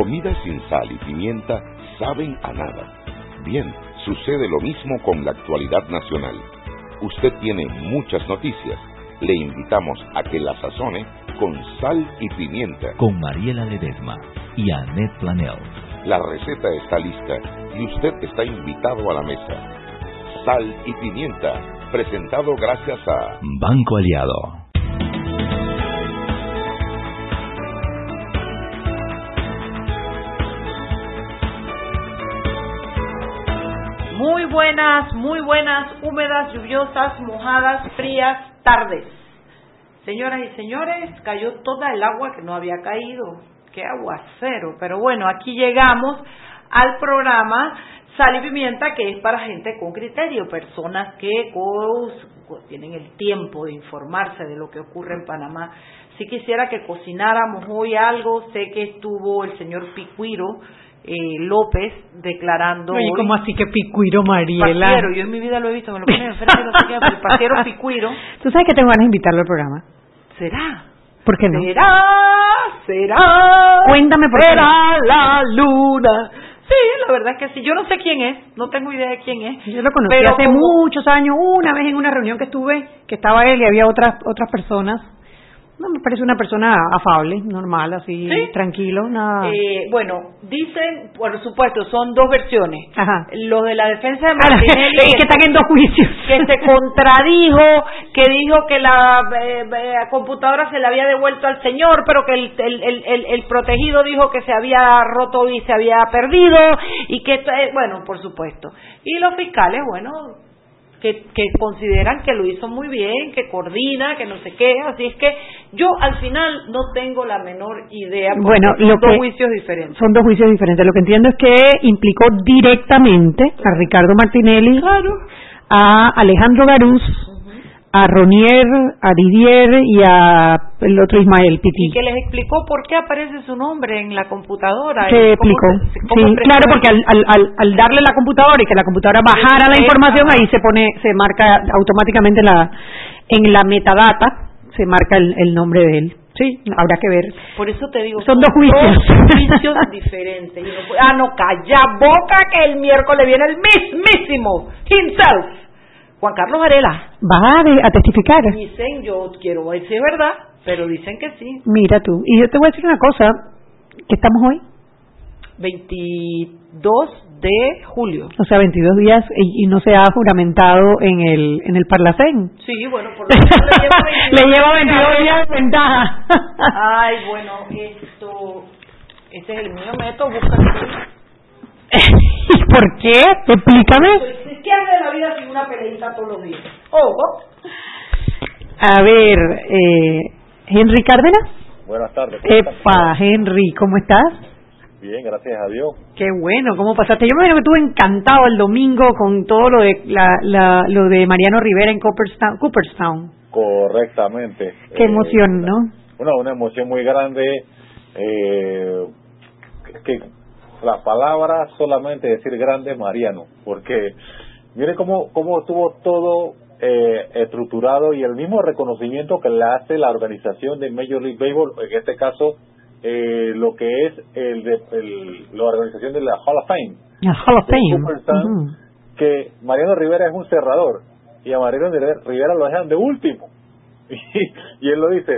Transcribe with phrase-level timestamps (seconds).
[0.00, 1.60] comidas sin sal y pimienta
[1.98, 2.90] saben a nada.
[3.44, 3.70] Bien,
[4.06, 6.40] sucede lo mismo con la actualidad nacional.
[7.02, 8.78] Usted tiene muchas noticias.
[9.20, 11.04] Le invitamos a que la sazone
[11.38, 12.94] con sal y pimienta.
[12.96, 14.16] Con Mariela Ledesma
[14.56, 15.58] y Annette Planel.
[16.06, 17.36] La receta está lista
[17.76, 19.54] y usted está invitado a la mesa.
[20.46, 21.60] Sal y pimienta,
[21.92, 24.59] presentado gracias a Banco Aliado.
[34.70, 39.04] Buenas, muy buenas, húmedas, lluviosas, mojadas, frías tardes.
[40.04, 43.40] Señoras y señores, cayó toda el agua que no había caído.
[43.72, 44.76] Qué aguacero.
[44.78, 46.22] Pero bueno, aquí llegamos
[46.70, 47.80] al programa
[48.16, 51.52] Sal y Pimienta, que es para gente con criterio, personas que
[52.68, 55.72] tienen el tiempo de informarse de lo que ocurre en Panamá.
[56.16, 60.60] Si quisiera que cocináramos hoy algo, sé que estuvo el señor Picuiro
[61.12, 61.92] eh, López
[62.22, 62.92] declarando.
[62.94, 64.86] Oye, ¿cómo así que Picuiro Mariela?
[64.86, 66.94] Paciero, yo en mi vida lo he visto, me lo ponen enfrente, no sé qué,
[66.94, 68.10] el Paciero Picuiro.
[68.42, 69.84] ¿Tú sabes que tengo ganas de invitarlo al programa?
[70.38, 70.84] ¿Será?
[71.24, 71.60] ¿Por qué no?
[71.62, 72.02] ¿Será?
[72.86, 73.80] ¿Será?
[73.86, 74.46] Cuéntame por qué.
[74.46, 76.30] ¿Será la luna?
[76.68, 77.62] Sí, la verdad es que sí.
[77.62, 79.64] Yo no sé quién es, no tengo idea de quién es.
[79.66, 82.88] Yo lo conocí Pero hace como- muchos años, una vez en una reunión que estuve,
[83.08, 85.00] que estaba él y había otras otras personas.
[85.80, 88.50] No, me parece una persona afable, normal, así, ¿Sí?
[88.52, 89.48] tranquilo, nada.
[89.48, 92.80] Eh, bueno, dicen, por supuesto, son dos versiones.
[92.94, 93.26] Ajá.
[93.32, 94.96] Los de la defensa de Martinelli.
[94.98, 96.08] es que están en dos juicios.
[96.28, 101.62] que se contradijo, que dijo que la eh, eh, computadora se le había devuelto al
[101.62, 105.60] señor, pero que el, el, el, el- el protegido dijo que se había roto y
[105.62, 106.58] se había perdido,
[107.08, 108.68] y que, eh, bueno, por supuesto.
[109.02, 110.10] Y los fiscales, bueno,
[111.00, 115.06] que, que consideran que lo hizo muy bien, que coordina, que no sé qué, así
[115.06, 115.34] es que
[115.72, 119.96] yo al final no tengo la menor idea, Bueno, son lo dos que- juicios diferentes.
[119.98, 120.84] Son dos juicios diferentes.
[120.84, 121.54] Lo que entiendo es que
[121.86, 124.80] implicó directamente a Ricardo Martinelli,
[125.70, 127.02] a Alejandro Garús,
[127.92, 128.66] a Ronier,
[129.02, 131.86] a Didier y a el otro Ismael Piti.
[131.86, 135.08] Y que les explicó por qué aparece su nombre en la computadora.
[135.10, 135.66] Se explicó.
[136.08, 139.66] cómo Sí, claro, porque al, al, al, darle la computadora y que la computadora bajara
[139.74, 142.70] la información, ahí se pone, se marca automáticamente la,
[143.28, 146.16] en la metadata, se marca el, el nombre de él.
[146.36, 147.24] Sí, habrá que ver.
[147.56, 149.04] Por eso te digo, Son dos juicios.
[149.34, 150.64] juicios diferentes.
[150.98, 155.46] Ah, no, calla boca que el miércoles viene el mismísimo himself,
[156.20, 157.12] Juan Carlos Varela.
[157.22, 158.42] Va a, a testificar.
[158.54, 160.32] Dicen, yo quiero ver si es verdad,
[160.64, 161.62] pero dicen que sí.
[161.64, 162.22] Mira tú.
[162.24, 163.30] Y yo te voy a decir una cosa,
[164.08, 164.60] que estamos hoy,
[165.58, 168.28] 22 de julio.
[168.38, 172.50] o sea, 22 días y, y no se ha juramentado en el en el Parlacén.
[172.66, 173.50] Sí, bueno, por lo menos
[174.32, 176.26] le llevo 22 Le lleva 22 días de ventaja.
[176.74, 178.64] Ay, bueno, esto,
[179.32, 180.56] este es el mío método, busca
[182.54, 183.22] ¿Y por qué?
[183.48, 184.08] Explícame.
[184.60, 186.60] Pues, ¿Qué hace de la vida sin una peleita todos los días?
[186.90, 187.40] Oh, oh.
[188.80, 189.38] A ver,
[189.68, 190.20] eh,
[190.66, 191.50] Henry Cárdenas.
[191.86, 192.40] Buenas tardes.
[192.44, 194.32] Epa, Henry, ¿cómo estás?
[195.00, 195.94] Bien, gracias a Dios.
[196.14, 197.24] Qué bueno, ¿cómo pasaste?
[197.26, 201.08] Yo me imagino que estuve encantado el domingo con todo lo de la, la, lo
[201.08, 202.58] de Mariano Rivera en Cooperstown.
[202.58, 203.30] Cooperstown.
[203.50, 204.74] Correctamente.
[204.94, 205.76] Qué Eh, emoción, ¿no?
[206.18, 207.42] Una, una emoción muy grande.
[208.14, 209.06] Eh,
[210.04, 210.18] que
[210.84, 214.12] la palabra solamente decir grande Mariano, porque
[214.74, 220.10] mire cómo, cómo estuvo todo eh, estructurado y el mismo reconocimiento que le hace la
[220.10, 222.54] organización de Major League Baseball, en este caso
[223.02, 226.96] eh, lo que es el, de- el- la organización de la Hall of Fame.
[227.22, 227.32] La
[228.06, 228.76] Hall of Fame.
[229.16, 231.02] Que Mariano Rivera es un cerrador
[231.44, 231.90] y a Mariano
[232.24, 233.48] Rivera lo dejan de último
[234.10, 235.32] y, y él lo dice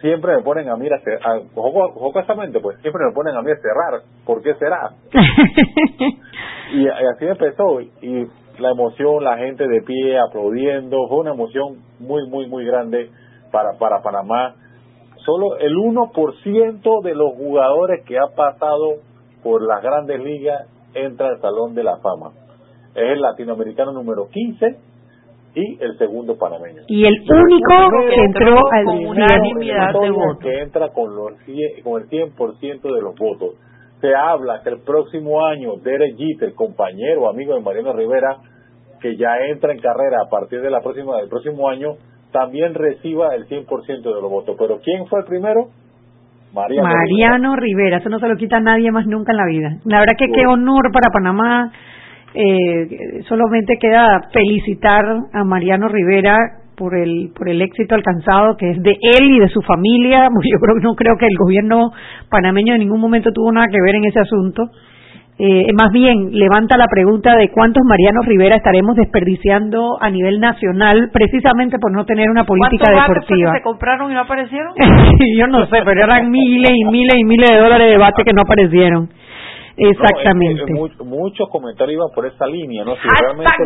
[0.00, 3.56] siempre me ponen a mí a cerrar jocosamente pues siempre me ponen a mí a
[3.56, 4.90] cerrar ¿por qué será?
[6.72, 8.26] y, y así empezó y
[8.58, 13.10] la emoción la gente de pie aplaudiendo fue una emoción muy muy muy grande
[13.50, 14.54] para para Panamá
[15.24, 18.96] solo el 1% de los jugadores que ha pasado
[19.42, 22.32] por las grandes ligas entra al Salón de la Fama.
[22.94, 24.78] Es el latinoamericano número 15
[25.54, 26.82] y el segundo panameño.
[26.88, 30.38] y el único que entró al con unanimidad de votos.
[30.40, 33.54] que entra con, los, cien- con el 100% de los votos.
[34.00, 38.36] Se habla que el próximo año Derek Jeter, compañero, amigo de Mariano Rivera,
[39.00, 41.92] que ya entra en carrera a partir de la próxima del próximo año,
[42.32, 44.56] también reciba el 100% de los votos.
[44.58, 45.68] Pero ¿quién fue el primero?
[46.52, 46.88] Mariano.
[46.88, 46.98] Rivera.
[47.00, 49.76] Mariano Rivera, eso no se lo quita a nadie más nunca en la vida.
[49.84, 51.72] La verdad que qué honor para Panamá.
[52.34, 56.36] Eh, solamente queda felicitar a Mariano Rivera
[56.76, 60.28] por el por el éxito alcanzado que es de él y de su familia.
[60.42, 61.92] Yo creo no creo que el gobierno
[62.30, 64.64] panameño en ningún momento tuvo nada que ver en ese asunto.
[65.36, 71.10] Eh, más bien levanta la pregunta de cuántos Marianos Rivera estaremos desperdiciando a nivel nacional
[71.12, 73.52] precisamente por no tener una política deportiva.
[73.52, 74.72] se compraron y no aparecieron?
[75.36, 78.32] Yo no sé, pero eran miles y miles y miles de dólares de bate que
[78.32, 79.08] no aparecieron.
[79.76, 80.72] Exactamente.
[81.04, 82.94] muchos comentarios iban por esa línea, ¿no?
[82.94, 83.08] Si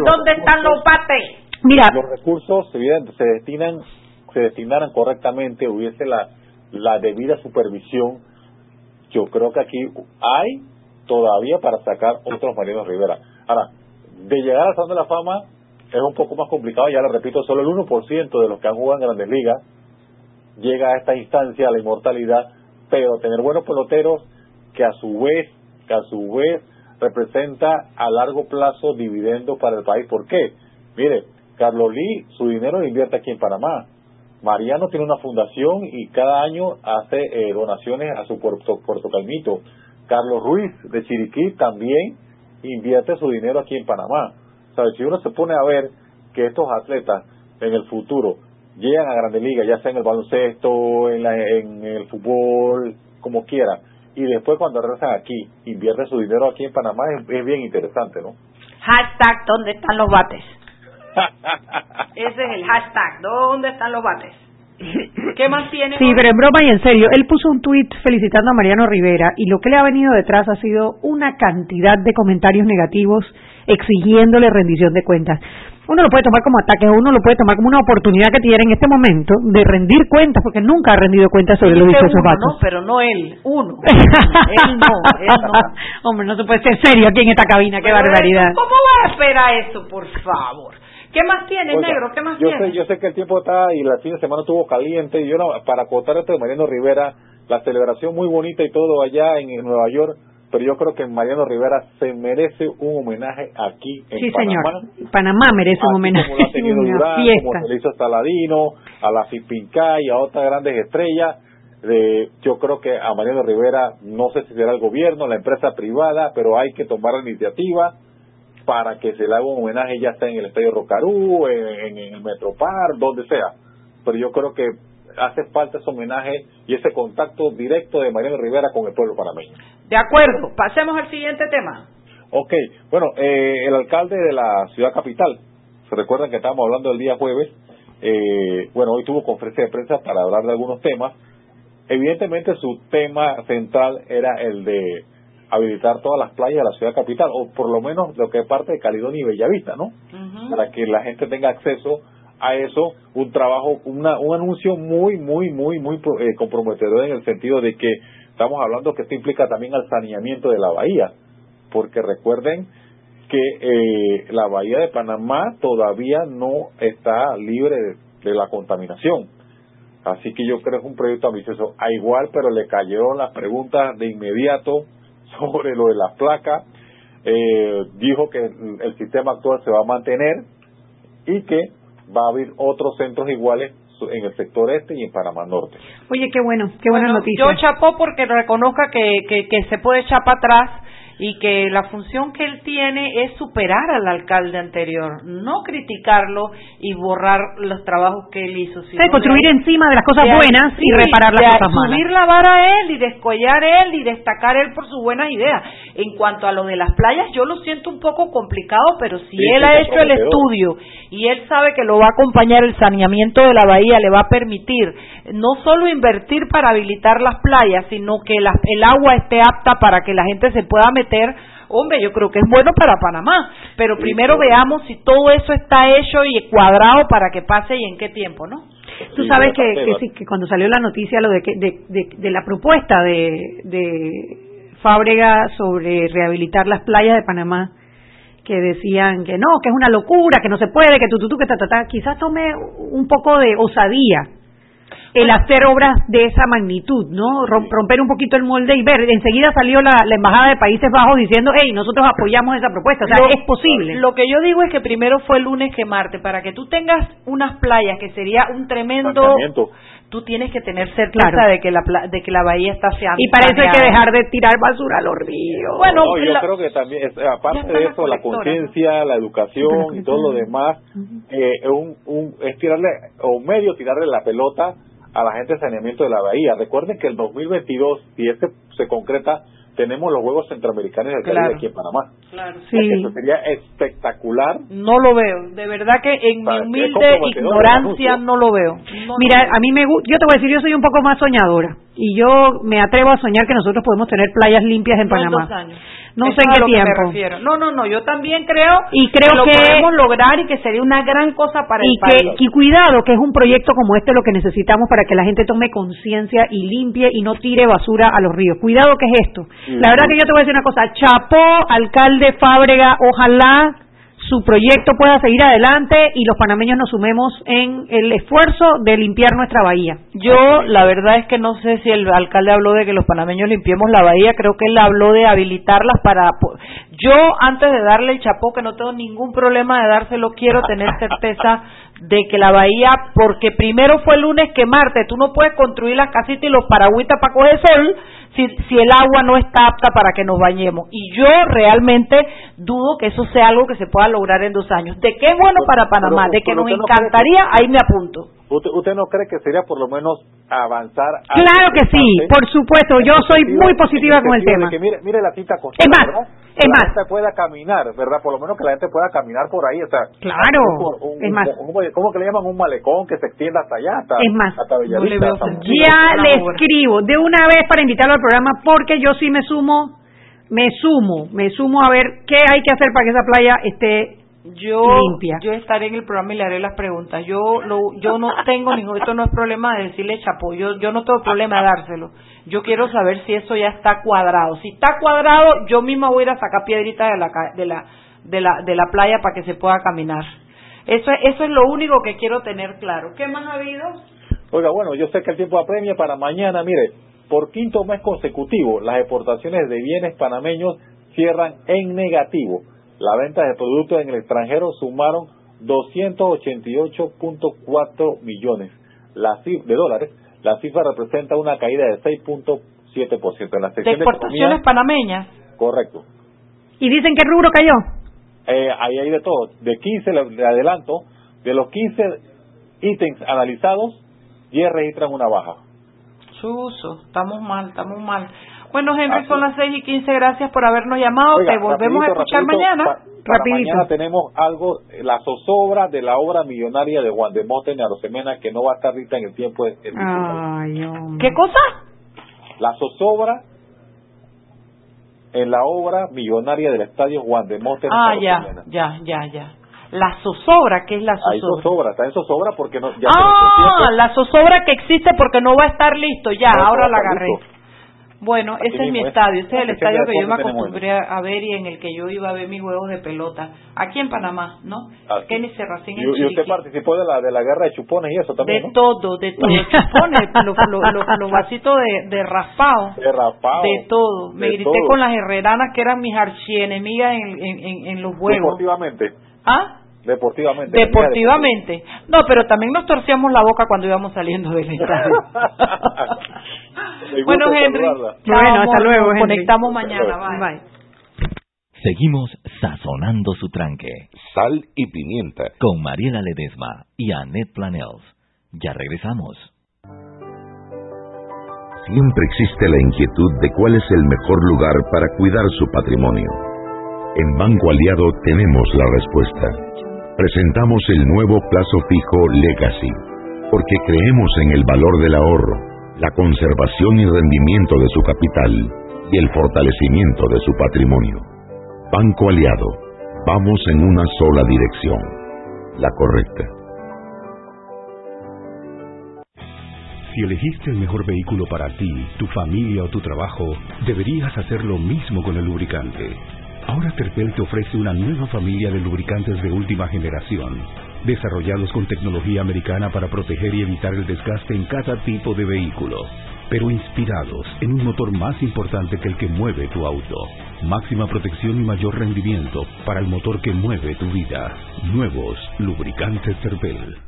[0.05, 1.47] ¿dónde están los bates?
[1.65, 3.81] Mira, los recursos se, se destinan
[4.33, 6.29] se destinaran correctamente, hubiese la
[6.73, 8.19] la debida supervisión.
[9.11, 9.79] Yo creo que aquí
[10.21, 10.63] hay
[11.07, 13.19] todavía para sacar otros Marinos Rivera.
[13.47, 13.71] Ahora,
[14.19, 15.45] de llegar al Salón de la Fama
[15.91, 18.75] es un poco más complicado, ya lo repito, solo el 1% de los que han
[18.75, 19.63] jugado en Grandes Ligas
[20.59, 22.45] llega a esta instancia, a la inmortalidad,
[22.91, 24.23] pero tener buenos peloteros
[24.75, 25.49] que a su vez,
[25.89, 26.63] que a su vez
[27.01, 30.07] representa a largo plazo dividendos para el país.
[30.09, 30.53] ¿Por qué?
[30.97, 31.25] Mire,
[31.57, 33.87] Carlos Lee, su dinero lo invierte aquí en Panamá.
[34.43, 39.61] Mariano tiene una fundación y cada año hace eh, donaciones a su Puerto, Puerto Calmito.
[40.07, 42.17] Carlos Ruiz de Chiriquí también
[42.63, 44.35] invierte su dinero aquí en Panamá.
[44.75, 44.89] ¿Sabe?
[44.97, 45.91] Si uno se pone a ver
[46.35, 47.25] que estos atletas
[47.61, 48.37] en el futuro
[48.77, 53.81] llegan a Grande Liga, ya sea en el baloncesto, en, en el fútbol, como quiera,
[54.19, 58.21] y después cuando regresan aquí, invierten su dinero aquí en Panamá, es, es bien interesante,
[58.21, 58.35] ¿no?
[58.81, 60.43] Hashtag, ¿dónde están los bates?
[62.17, 64.35] Ese es el hashtag, ¿dónde están los bates?
[65.37, 65.99] ¿Qué más tiene?
[65.99, 69.33] Sí, pero en broma y en serio, él puso un tuit felicitando a Mariano Rivera
[69.37, 73.25] y lo que le ha venido detrás ha sido una cantidad de comentarios negativos
[73.67, 75.41] exigiéndole rendición de cuentas.
[75.89, 78.61] Uno lo puede tomar como ataque, uno lo puede tomar como una oportunidad que tiene
[78.61, 82.55] en este momento de rendir cuentas, porque nunca ha rendido cuentas sobre los dichosos vatos.
[82.55, 83.81] No, pero no él, uno.
[83.89, 85.53] él no, él no.
[86.11, 88.53] Hombre, no se puede ser serio aquí en esta cabina, qué barbaridad.
[88.55, 90.75] ¿Cómo va a esperar eso, por favor?
[91.13, 92.11] ¿Qué más tiene, negro?
[92.15, 92.67] ¿Qué más yo tiene?
[92.67, 95.21] Sé, yo sé que el tiempo está y la fin de semana estuvo caliente.
[95.21, 97.15] Y yo, no, para acotar esto de Mariano Rivera,
[97.49, 100.17] la celebración muy bonita y todo allá en, Nueva York,
[100.51, 104.81] pero yo creo que Mariano Rivera se merece un homenaje aquí en sí, Panamá.
[104.97, 105.11] señor.
[105.11, 106.31] Panamá merece un homenaje.
[106.31, 108.69] Como lo ha tenido Durán, como se le hizo a Saladino,
[109.03, 111.37] a la Fipincay y a otras grandes estrellas.
[111.83, 115.75] De, yo creo que a Mariano Rivera, no sé si será el gobierno, la empresa
[115.77, 117.95] privada, pero hay que tomar la iniciativa
[118.65, 122.23] para que se le haga un homenaje ya sea en el Estadio Rocarú, en, el
[122.23, 123.53] Metropar, donde sea.
[124.05, 124.65] Pero yo creo que
[125.17, 129.55] hace falta ese homenaje y ese contacto directo de Mariano Rivera con el pueblo panameño.
[129.89, 131.89] De acuerdo, pasemos al siguiente tema.
[132.31, 132.53] Ok,
[132.91, 135.39] bueno, eh, el alcalde de la ciudad capital,
[135.89, 137.51] se recuerdan que estábamos hablando el día jueves,
[138.01, 141.15] eh, bueno, hoy tuvo conferencia de prensa para hablar de algunos temas.
[141.89, 145.05] Evidentemente su tema central era el de
[145.51, 148.47] habilitar todas las playas de la ciudad capital, o por lo menos lo que es
[148.47, 149.93] parte de Caledonia y Bellavista, ¿no?
[150.51, 152.01] Para que la gente tenga acceso
[152.41, 157.25] a eso, un trabajo, una, un anuncio muy, muy, muy, muy eh, comprometedor en el
[157.25, 157.93] sentido de que
[158.31, 161.13] estamos hablando que esto implica también al saneamiento de la bahía,
[161.73, 162.69] porque recuerden
[163.29, 167.77] que eh, la bahía de Panamá todavía no está libre
[168.23, 169.29] de, la contaminación.
[170.05, 171.75] Así que yo creo que es un proyecto ambicioso.
[171.79, 174.85] A igual, pero le cayeron las preguntas de inmediato
[175.39, 176.65] sobre lo de la placa,
[177.25, 180.45] eh, dijo que el, sistema actual se va a mantener
[181.27, 181.61] y que
[182.17, 185.77] va a haber otros centros iguales en el sector este y en Panamá Norte.
[186.11, 187.45] Oye, qué bueno, qué buena noticia.
[187.45, 190.71] Yo chapó porque reconozca que, que, que se puede echar para atrás
[191.19, 196.95] y que la función que él tiene es superar al alcalde anterior, no criticarlo y
[196.95, 198.83] borrar los trabajos que él hizo.
[198.85, 201.99] Sino construir encima de las cosas buenas y reparar las cosas malas.
[201.99, 205.63] Subir la vara a él y descollar él y destacar él por sus buenas ideas.
[205.97, 209.37] En cuanto a lo de las playas, yo lo siento un poco complicado, pero si
[209.55, 210.77] él ha hecho el estudio
[211.11, 214.21] y él sabe que lo va a acompañar el saneamiento de la bahía, le va
[214.21, 214.95] a permitir
[215.33, 220.15] no solo invertir para habilitar las playas, sino que el agua esté apta para que
[220.15, 221.08] la gente se pueda meter
[221.69, 225.97] hombre, yo creo que es bueno para Panamá, pero primero veamos si todo eso está
[225.97, 228.65] hecho y cuadrado para que pase y en qué tiempo, ¿no?
[229.15, 229.75] Tú sabes que,
[230.15, 234.13] que, cuando salió la noticia lo de, que, de, de, la propuesta de, de
[234.83, 237.71] Fábrega sobre rehabilitar las playas de Panamá,
[238.45, 241.29] que decían que no, que es una locura, que no se puede, que tú, tú,
[241.29, 242.43] tú, que ta, ta, ta, quizás tome
[242.91, 244.38] un poco de osadía
[245.15, 247.47] el hacer obras de esa magnitud, ¿no?
[247.47, 249.01] Romper un poquito el molde y ver.
[249.09, 253.05] Enseguida salió la, embajada de Países Bajos diciendo, hey, nosotros apoyamos esa propuesta.
[253.05, 253.97] O sea, es posible.
[253.97, 256.67] Lo que yo digo es que primero fue el lunes que martes, para que tú
[256.67, 259.37] tengas unas playas que sería un tremendo
[260.11, 263.29] tú tienes que tener certeza de que la de que la bahía está seando y
[263.29, 266.71] para eso hay que dejar de tirar basura a los ríos bueno yo creo que
[266.71, 270.79] también aparte de eso la conciencia la educación y todo lo demás
[271.31, 272.89] eh, un, un es tirarle
[273.21, 274.75] o medio tirarle la pelota
[275.15, 276.55] a la gente de saneamiento de la bahía.
[276.59, 279.45] Recuerden que el 2022 si este se concreta
[279.79, 282.13] tenemos los Juegos Centroamericanos del Caribe aquí en Panamá.
[282.31, 282.77] Claro, sí.
[282.77, 284.59] Eso sería espectacular.
[284.71, 288.77] No lo veo, de verdad que en mi humilde ignorancia no lo veo.
[289.19, 291.77] Mira, a mí me yo te voy a decir, yo soy un poco más soñadora.
[291.95, 295.49] Y yo me atrevo a soñar que nosotros podemos tener playas limpias en Panamá
[296.19, 297.39] no sé en qué tiempo.
[297.43, 300.83] No, no, no, yo también creo, y creo que, lo podemos lograr y que sería
[300.83, 302.35] una gran cosa para y el país.
[302.39, 305.45] y cuidado, que es un proyecto como este lo que necesitamos para que la gente
[305.45, 308.59] tome conciencia y limpie y no tire basura a los ríos.
[308.61, 309.47] Cuidado que es esto.
[309.69, 313.88] La verdad que yo te voy a decir una cosa, chapó, alcalde Fábrega, ojalá
[314.29, 319.33] su proyecto pueda seguir adelante y los panameños nos sumemos en el esfuerzo de limpiar
[319.35, 319.99] nuestra bahía.
[320.15, 323.49] Yo la verdad es que no sé si el alcalde habló de que los panameños
[323.49, 326.31] limpiemos la bahía, creo que él habló de habilitarlas para...
[327.01, 330.91] Yo antes de darle el chapó, que no tengo ningún problema de dárselo, quiero tener
[330.99, 331.63] certeza
[332.01, 335.97] de que la bahía, porque primero fue el lunes que martes, tú no puedes construir
[335.97, 337.97] las casitas y los paragüitas para coger sol
[338.37, 340.89] si, si el agua no está apta para que nos bañemos.
[340.91, 342.17] Y yo realmente
[342.57, 345.01] dudo que eso sea algo que se pueda lograr en dos años.
[345.01, 346.29] ¿De qué es bueno para Panamá?
[346.31, 348.38] De que nos encantaría, ahí me apunto.
[348.51, 351.21] ¿Usted, no cree que sería por lo menos avanzar?
[351.29, 353.01] Claro que sí, por supuesto.
[353.05, 354.71] Yo soy muy positiva con el tema.
[354.71, 356.81] Que mire, mire la cinta costera, Es más, es que más.
[356.81, 358.23] la gente pueda caminar, ¿verdad?
[358.23, 359.83] Por lo menos que la gente pueda caminar por ahí.
[359.83, 360.63] O sea, claro,
[361.21, 361.49] es más.
[361.93, 363.99] ¿Cómo que le llaman un malecón que se extienda hasta allá?
[364.01, 364.99] Hasta, es más, hasta ya
[366.23, 369.99] le escribo de una vez para invitarlo al programa porque yo sí me sumo,
[370.51, 374.18] me sumo, me sumo a ver qué hay que hacer para que esa playa esté
[374.55, 374.83] yo
[375.43, 377.25] yo estaré en el programa y le haré las preguntas.
[377.27, 380.93] Yo lo, yo no tengo ningún esto no es problema de decirle chapo, yo yo
[380.93, 382.11] no tengo problema de dárselo.
[382.47, 384.57] Yo quiero saber si eso ya está cuadrado.
[384.57, 387.85] Si está cuadrado, yo misma voy a ir a sacar piedritas de la de la
[388.25, 390.25] de la de la playa para que se pueda caminar.
[390.87, 393.13] Eso eso es lo único que quiero tener claro.
[393.17, 393.85] ¿Qué más ha habido?
[394.51, 396.93] Oiga, bueno, yo sé que el tiempo apremia para mañana, mire,
[397.29, 400.79] por quinto mes consecutivo, las exportaciones de bienes panameños
[401.15, 402.63] cierran en negativo
[402.99, 405.29] la venta de productos en el extranjero sumaron
[405.63, 408.73] 288.4 millones
[409.15, 410.11] de dólares.
[410.43, 415.27] La cifra representa una caída de 6.7% en la sección de exportaciones panameñas.
[415.57, 416.05] Correcto.
[416.79, 417.73] ¿Y dicen qué rubro cayó?
[418.47, 419.49] Eh, ahí hay de todo.
[419.61, 421.01] De 15, de adelanto,
[421.43, 422.03] de los 15
[422.81, 424.01] ítems analizados,
[424.53, 425.57] 10 registran una baja.
[426.41, 428.31] Chuso, estamos mal, estamos mal.
[428.73, 430.13] Bueno, Henry, son las 6 y 15.
[430.13, 431.39] Gracias por habernos llamado.
[431.39, 432.99] Te volvemos a escuchar mañana.
[433.27, 437.81] Para, mañana tenemos algo, la zozobra de la obra millonaria de Juan de Mote en
[437.81, 439.65] Arosemena, que no va a estar ahorita en el tiempo.
[439.65, 441.59] De, ¿Qué cosa?
[442.59, 443.43] La zozobra
[445.33, 449.53] en la obra millonaria del estadio Juan de Mote en Ah, ya, ya, ya, ya.
[449.91, 451.33] La zozobra, ¿qué es la zozobra?
[451.33, 452.95] Hay zozobra, está en zozobra porque no...
[452.99, 456.99] Ya ah, la zozobra que existe porque no va a estar listo, ya, ahora la
[456.99, 457.58] agarré.
[458.21, 461.43] Bueno, ese es mi estadio, ese es el estadio que yo me acostumbré a ver
[461.43, 464.59] y en el que yo iba a ver mis huevos de pelota, aquí en Panamá,
[464.65, 464.89] ¿no?
[465.29, 468.35] Kenny Serracín ¿Y, ¿Y usted participó de la de la guerra de chupones y eso
[468.35, 474.33] también, De todo, de todo, chupones, los, vasitos de, de raspado, de raspado, de todo.
[474.33, 478.59] Me grité con las herreranas que eran mis archienemigas en, en, en, los juegos.
[478.59, 479.13] Deportivamente.
[479.45, 479.79] ¿Ah?
[480.05, 480.79] Deportivamente.
[480.79, 481.85] Deportivamente.
[482.09, 485.13] No, pero también nos torcíamos la boca cuando íbamos saliendo del estadio.
[487.25, 487.81] bueno, Henry.
[488.27, 489.11] Bueno, hasta luego.
[489.11, 489.21] Henry.
[489.21, 490.39] Conectamos mañana.
[490.39, 490.61] Bye.
[491.83, 494.11] Seguimos sazonando su tranque.
[494.35, 495.45] Sal y pimienta.
[495.59, 498.03] Con Mariela Ledesma y Annette Planels.
[498.53, 499.37] Ya regresamos.
[501.87, 506.29] Siempre existe la inquietud de cuál es el mejor lugar para cuidar su patrimonio.
[507.17, 509.69] En Banco Aliado tenemos la respuesta
[510.19, 512.91] presentamos el nuevo plazo fijo Legacy,
[513.53, 515.57] porque creemos en el valor del ahorro,
[515.99, 518.53] la conservación y rendimiento de su capital
[519.11, 521.19] y el fortalecimiento de su patrimonio.
[521.91, 522.67] Banco Aliado,
[523.27, 525.01] vamos en una sola dirección,
[525.79, 526.45] la correcta.
[530.15, 534.79] Si elegiste el mejor vehículo para ti, tu familia o tu trabajo, deberías hacer lo
[534.79, 536.17] mismo con el lubricante.
[536.69, 540.63] Ahora Terpel te ofrece una nueva familia de lubricantes de última generación
[541.09, 545.97] desarrollados con tecnología americana para proteger y evitar el desgaste en cada tipo de vehículo,
[546.51, 550.17] pero inspirados en un motor más importante que el que mueve tu auto.
[550.65, 554.55] Máxima protección y mayor rendimiento para el motor que mueve tu vida.
[554.93, 557.08] Nuevos lubricantes Cervel.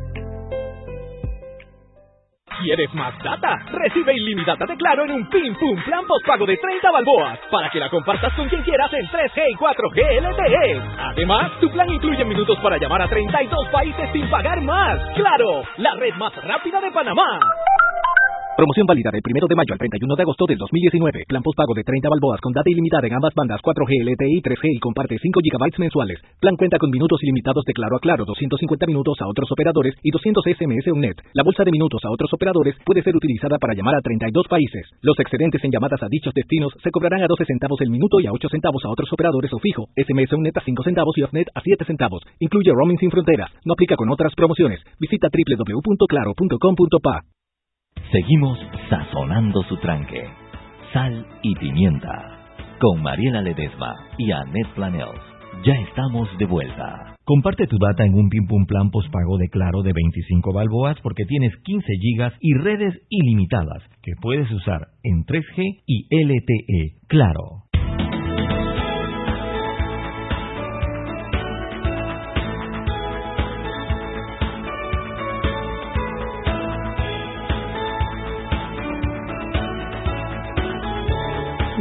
[2.59, 3.57] ¿Quieres más data?
[3.71, 7.79] Recibe ilimitada de Claro en un Pim Pum Plan Postpago de 30 balboas para que
[7.79, 10.81] la compartas con quien quieras en 3G y 4G LTE.
[10.99, 14.99] Además, tu plan incluye minutos para llamar a 32 países sin pagar más.
[15.15, 15.63] ¡Claro!
[15.77, 17.39] La red más rápida de Panamá.
[18.51, 21.23] Promoción válida del 1 de mayo al 31 de agosto del 2019.
[21.25, 24.75] Plan postpago de 30 balboas con data ilimitada en ambas bandas 4G, LTE y 3G
[24.75, 26.19] y comparte 5 GB mensuales.
[26.39, 30.11] Plan cuenta con minutos ilimitados de Claro a Claro, 250 minutos a otros operadores y
[30.11, 31.15] 200 SMS UNET.
[31.33, 34.83] La bolsa de minutos a otros operadores puede ser utilizada para llamar a 32 países.
[35.01, 38.27] Los excedentes en llamadas a dichos destinos se cobrarán a 12 centavos el minuto y
[38.27, 39.87] a 8 centavos a otros operadores o fijo.
[39.95, 42.21] SMS UNET a 5 centavos y OFNET a 7 centavos.
[42.39, 43.49] Incluye roaming sin fronteras.
[43.63, 44.83] No aplica con otras promociones.
[44.99, 47.23] Visita www.claro.com.pa.
[48.11, 50.27] Seguimos sazonando su tranque.
[50.91, 52.43] Sal y pimienta.
[52.81, 55.21] Con Mariela Ledesma y Annette Planels.
[55.63, 57.15] Ya estamos de vuelta.
[57.23, 61.23] Comparte tu data en un Pim Pum Plan postpago de Claro de 25 balboas porque
[61.23, 67.07] tienes 15 gigas y redes ilimitadas que puedes usar en 3G y LTE.
[67.07, 67.70] Claro.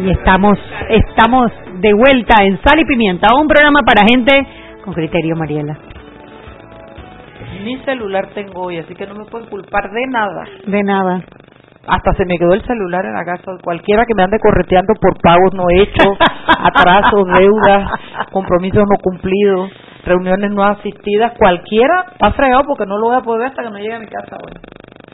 [0.02, 4.32] Y estamos, estamos de vuelta en Sal y Pimienta, un programa para gente
[4.82, 5.76] con criterio, Mariela.
[7.62, 10.44] Ni celular tengo hoy, así que no me pueden culpar de nada.
[10.66, 11.22] De nada.
[11.86, 13.52] Hasta se me quedó el celular en la casa.
[13.62, 16.16] Cualquiera que me ande correteando por pagos no hechos,
[16.48, 17.90] atrasos, deudas,
[18.32, 19.70] compromisos no cumplidos,
[20.06, 23.70] reuniones no asistidas, cualquiera está fregado porque no lo voy a poder ver hasta que
[23.70, 24.54] no llegue a mi casa hoy.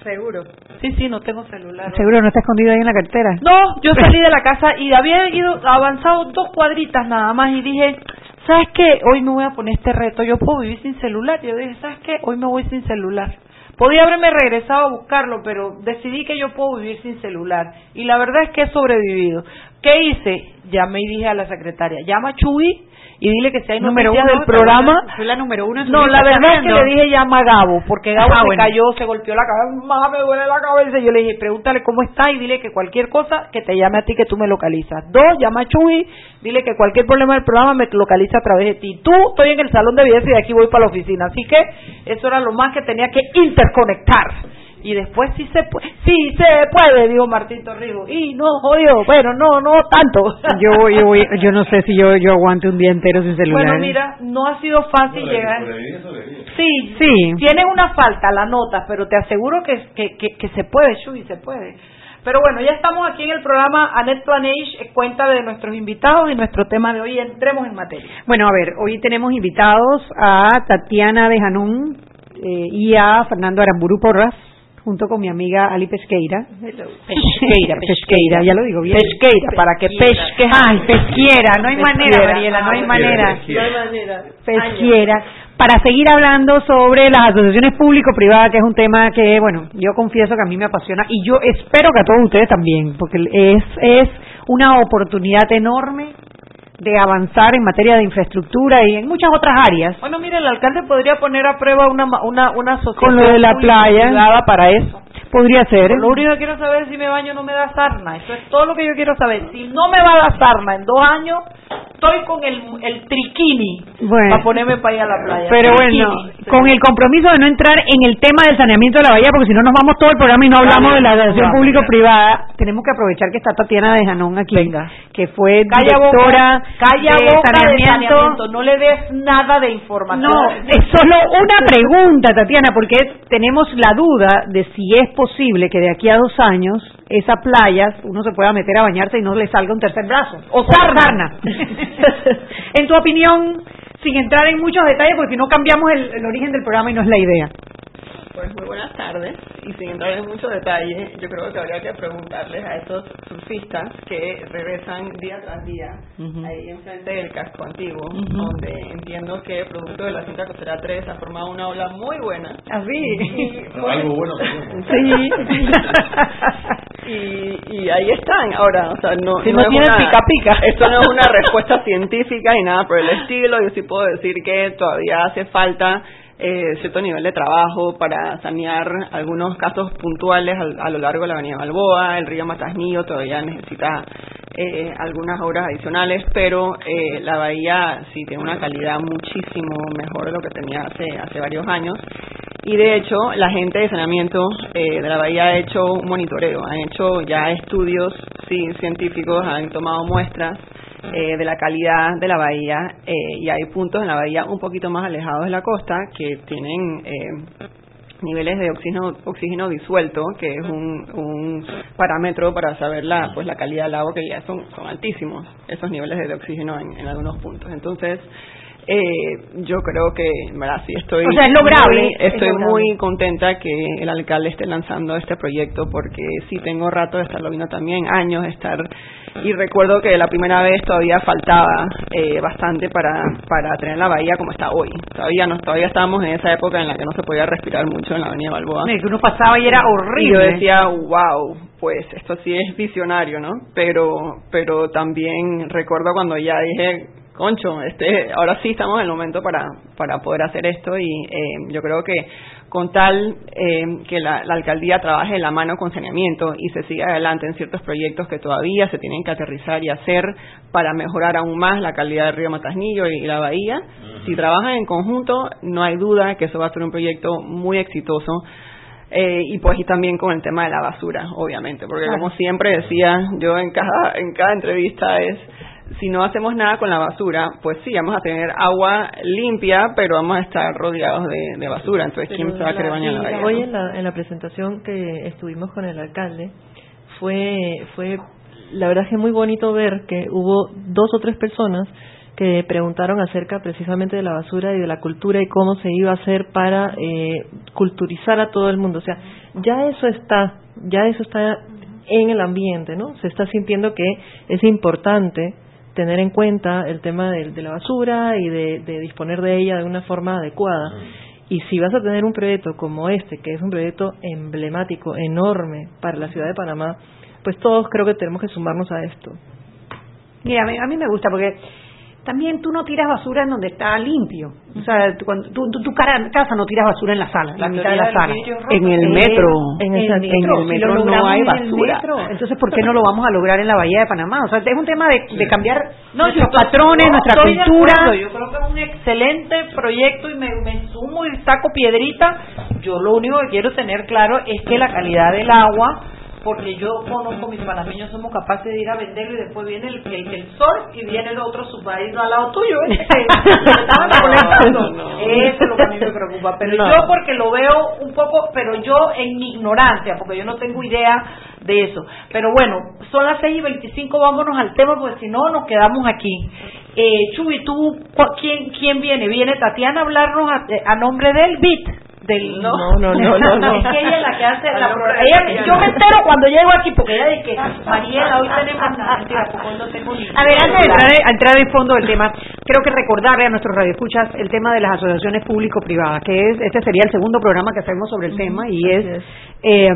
[0.06, 0.44] Seguro.
[0.80, 1.92] Sí, sí, no tengo celular.
[1.96, 3.30] Seguro no está escondido ahí en la cartera.
[3.42, 7.60] No, yo salí de la casa y había ido avanzado dos cuadritas nada más y
[7.60, 7.98] dije,
[8.46, 9.00] ¿sabes qué?
[9.04, 11.40] Hoy me voy a poner este reto, yo puedo vivir sin celular.
[11.42, 12.18] Y yo dije, ¿sabes qué?
[12.22, 13.34] Hoy me voy sin celular.
[13.76, 17.66] Podía haberme regresado a buscarlo, pero decidí que yo puedo vivir sin celular.
[17.94, 19.42] Y la verdad es que he sobrevivido.
[19.82, 20.54] ¿Qué hice?
[20.70, 24.12] Llamé y dije a la secretaria, llama a Chuy y dile que si hay Número
[24.12, 25.00] uno, del programa.
[25.16, 25.80] Fue la número uno.
[25.80, 28.46] en No, la verdad es que le dije llama a Gabo, porque Gabo Ah, se
[28.46, 28.62] bueno.
[28.62, 30.98] cayó, se golpeó la cabeza, más me duele la cabeza.
[30.98, 33.98] Y yo le dije, pregúntale cómo está y dile que cualquier cosa que te llame
[33.98, 35.10] a ti que tú me localizas.
[35.12, 36.06] Dos, llama a Chuy,
[36.42, 39.00] dile que cualquier problema del programa me localiza a través de ti.
[39.02, 41.26] Tú, estoy en el salón de belleza y de aquí voy para la oficina.
[41.26, 41.56] Así que
[42.12, 44.26] eso era lo más que tenía que interconectar.
[44.86, 48.06] Y después sí se puede, sí se puede, dijo Martín Torrigo.
[48.08, 50.20] Y no, jodido, bueno, no, no tanto.
[50.60, 53.34] Yo, voy- yo, voy- yo no sé si yo, yo aguante un día entero sin
[53.36, 53.64] celular.
[53.66, 55.64] Bueno, mira, no ha sido fácil llegar.
[56.56, 57.34] Sí, Sí.
[57.38, 61.24] Tiene una falta la nota, pero te aseguro que, que, que, que se puede, Shui,
[61.24, 61.76] se puede.
[62.24, 66.34] Pero bueno, ya estamos aquí en el programa Anet Planage, cuenta de nuestros invitados y
[66.36, 67.18] nuestro tema de hoy.
[67.18, 68.08] Entremos en materia.
[68.26, 71.96] Bueno, a ver, hoy tenemos invitados a Tatiana de Janún
[72.36, 74.34] eh, y a Fernando Aramburu Porras,
[74.86, 76.46] junto con mi amiga Ali Pesqueira.
[76.60, 78.96] Pesqueira, Pesqueira, ya lo digo bien.
[78.96, 80.46] Pesqueira, para que pesque.
[80.46, 82.32] Ay, pesquiera, no hay manera.
[82.32, 83.38] Mariela, no hay manera.
[83.48, 84.24] No hay manera.
[84.44, 85.24] Pesquiera.
[85.56, 90.36] Para seguir hablando sobre las asociaciones público-privadas, que es un tema que, bueno, yo confieso
[90.36, 93.64] que a mí me apasiona y yo espero que a todos ustedes también, porque es,
[93.80, 94.08] es
[94.48, 96.12] una oportunidad enorme
[96.78, 99.98] de avanzar en materia de infraestructura y en muchas otras áreas.
[100.00, 103.38] Bueno, mire, el alcalde podría poner a prueba una, una, una asociación Con lo de
[103.38, 104.10] la playa.
[104.46, 105.02] para eso.
[105.30, 105.90] Podría ser.
[105.90, 108.16] Lo único que quiero saber es si me baño no me da sarna.
[108.16, 109.48] Eso es todo lo que yo quiero saber.
[109.52, 111.40] Si no me va a dar sarna en dos años,
[111.94, 114.30] estoy con el, el triquini Bueno.
[114.30, 115.46] para ponerme para ir a la playa.
[115.50, 116.04] Pero Triquini.
[116.04, 119.28] bueno, con el compromiso de no entrar en el tema del saneamiento de la bahía,
[119.32, 122.46] porque si no nos vamos todo el programa y no hablamos de la relación público-privada,
[122.56, 124.70] tenemos que aprovechar que está Tatiana de Janón aquí,
[125.12, 128.14] que fue directora calla de boca de saneamiento.
[128.14, 130.30] saneamiento, no le des nada de información.
[130.30, 135.68] No, es solo una pregunta, Tatiana, porque es- tenemos la duda de si es posible
[135.70, 139.22] que de aquí a dos años esa playa uno se pueda meter a bañarse y
[139.22, 140.38] no le salga un tercer brazo.
[140.50, 141.36] O sarna.
[142.74, 143.62] en tu opinión,
[144.02, 146.94] sin entrar en muchos detalles, porque si no cambiamos el, el origen del programa y
[146.94, 147.48] no es la idea.
[148.36, 151.94] Pues muy buenas tardes y sin entrar en mucho detalle, yo creo que habría que
[151.94, 155.98] preguntarles a esos surfistas que regresan día tras día
[156.46, 161.14] ahí enfrente del casco antiguo, donde entiendo que producto de la cinta costera 3 ha
[161.14, 162.54] formado una ola muy buena.
[162.70, 162.92] Así.
[162.92, 165.30] Y, Pero algo bueno Sí.
[167.06, 170.58] y, y ahí están ahora, o sea, no, Si no tienen pica pica.
[170.62, 173.62] Esto no es una respuesta científica y nada por el estilo.
[173.62, 176.02] Yo sí puedo decir que todavía hace falta
[176.38, 181.28] eh, cierto nivel de trabajo para sanear algunos casos puntuales al- a, lo largo de
[181.28, 182.18] la Avenida Balboa.
[182.18, 184.04] El río Matasnillo todavía necesita
[184.56, 190.32] eh, algunas obras adicionales, pero eh, la bahía sí tiene una calidad muchísimo mejor de
[190.32, 191.94] lo que tenía hace, hace varios años.
[192.64, 194.42] Y de hecho, la gente de saneamiento
[194.74, 198.12] eh, de la bahía ha hecho un monitoreo, han hecho ya estudios
[198.48, 200.58] sí, científicos, han tomado muestras
[201.12, 204.58] eh, de la calidad de la bahía eh, y hay puntos en la bahía un
[204.58, 207.68] poquito más alejados de la costa que tienen eh,
[208.22, 211.66] niveles de oxígeno, oxígeno disuelto, que es un, un
[211.96, 215.90] parámetro para saber la, pues, la calidad del agua, que ya son, son altísimos esos
[215.90, 217.70] niveles de oxígeno en, en algunos puntos.
[217.72, 218.20] Entonces,
[218.88, 222.48] eh, yo creo que, en verdad, sí estoy, O sea, es lograble, muy, es estoy
[222.48, 222.70] lograble.
[222.72, 223.70] muy contenta que
[224.00, 228.42] el alcalde esté lanzando este proyecto porque sí tengo rato de estarlo viendo también, años
[228.42, 228.78] de estar
[229.44, 234.34] y recuerdo que la primera vez todavía faltaba eh, bastante para para tener la bahía
[234.38, 234.88] como está hoy.
[235.14, 238.14] Todavía no todavía estábamos en esa época en la que no se podía respirar mucho
[238.14, 238.84] en la Avenida Balboa.
[238.86, 240.32] Que uno pasaba y era Y horrible.
[240.32, 243.50] yo decía, wow, pues esto sí es visionario, ¿no?
[243.74, 249.42] Pero, pero también recuerdo cuando ya dije, concho, este, ahora sí estamos en el momento
[249.42, 249.64] para,
[249.96, 252.26] para poder hacer esto y eh, yo creo que
[252.68, 256.82] con tal eh, que la, la alcaldía trabaje de la mano con saneamiento y se
[256.84, 260.24] siga adelante en ciertos proyectos que todavía se tienen que aterrizar y hacer
[260.72, 263.80] para mejorar aún más la calidad del río Matasnillo y, la bahía,
[264.26, 267.78] si trabajan en conjunto, no hay duda que eso va a ser un proyecto muy
[267.78, 268.32] exitoso
[269.10, 272.18] eh, y pues y también con el tema de la basura, obviamente, porque Claro.
[272.18, 275.38] como siempre decía yo en cada en cada entrevista es
[276.00, 280.16] si no hacemos nada con la basura, pues sí, vamos a tener agua limpia, pero
[280.16, 282.04] vamos a estar rodeados de, de basura.
[282.04, 283.44] Entonces, ¿quién se va a querer bañar en la bahía?
[283.44, 283.64] Hoy no?
[283.64, 286.50] en la, en la presentación que estuvimos con el alcalde
[287.20, 287.56] fue
[287.94, 288.18] fue
[288.72, 291.88] la verdad que muy bonito ver que hubo dos o tres personas
[292.36, 296.10] que preguntaron acerca precisamente de la basura y de la cultura y cómo se iba
[296.10, 298.98] a hacer para eh, culturizar a todo el mundo.
[298.98, 299.16] O sea,
[299.54, 301.58] ya eso está, ya eso está
[302.08, 303.16] en el ambiente, ¿no?
[303.16, 304.04] Se está sintiendo que
[304.48, 305.54] es importante
[305.96, 309.78] tener en cuenta el tema de, de la basura y de, de disponer de ella
[309.78, 310.92] de una forma adecuada.
[311.48, 315.88] Y si vas a tener un proyecto como este, que es un proyecto emblemático, enorme
[316.00, 316.96] para la ciudad de Panamá,
[317.42, 319.32] pues todos creo que tenemos que sumarnos a esto.
[320.44, 321.56] Mira, a mí, a mí me gusta porque
[322.26, 324.48] también tú no tiras basura en donde está limpio.
[324.76, 327.52] O sea, tú, cuando, tú, tú- tu cara- casa no tiras basura en la sala,
[327.52, 328.34] en la, La mitad de la sala.
[328.68, 329.48] En el metro.
[329.80, 331.94] En En el, el metro, metro Si lo no hay basura.
[331.94, 334.40] metro, entonces, ¿por qué no lo vamos a lograr en la Bahía de Panamá?
[334.44, 335.78] O sea, es un tema de, de cambiar
[336.12, 338.14] No, nuestros yo patrones, yo nuestra cultura.
[338.14, 342.36] Yo creo que es un excelente proyecto y me, me sumo y saco piedrita.
[342.82, 346.02] Yo lo único que quiero tener claro es que la calidad del agua,
[346.46, 349.96] porque yo conozco mis panameños, somos capaces de ir a venderlo y después viene el,
[350.06, 352.76] el, el surf y viene el otro submarino al lado tuyo.
[352.88, 353.06] ¿eh?
[353.66, 355.18] Que molestando.
[355.20, 356.56] Eso es lo que a mí me preocupa.
[356.58, 356.88] Pero No.
[356.96, 360.82] yo porque lo veo un poco, pero yo en mi ignorancia, porque yo no tengo
[360.84, 361.24] idea
[361.62, 362.06] de eso.
[362.32, 362.76] Pero bueno,
[363.10, 366.48] son las 6 y 25, vámonos al tema, porque si no nos quedamos aquí.
[366.94, 367.98] Eh, Chuy, ¿tú
[368.40, 369.26] quién, quién viene?
[369.28, 372.05] ¿Viene Tatiana a hablarnos a, a nombre del BIT?
[372.26, 373.76] Del, No, no, no, no, no.
[373.76, 375.64] Es que ella es la que hace la Ella-.
[375.64, 378.82] Yo me entero cuando llego aquí, porque ella dice que, Mariela, hoy tenemos...
[380.34, 383.50] A ver, antes de entrar, a entrar en fondo del tema, creo que recordarle a
[383.50, 387.72] nuestros radioescuchas el tema de las asociaciones público-privadas, que es este sería el segundo programa
[387.72, 389.22] que hacemos sobre el tema y es,
[389.62, 389.88] eh,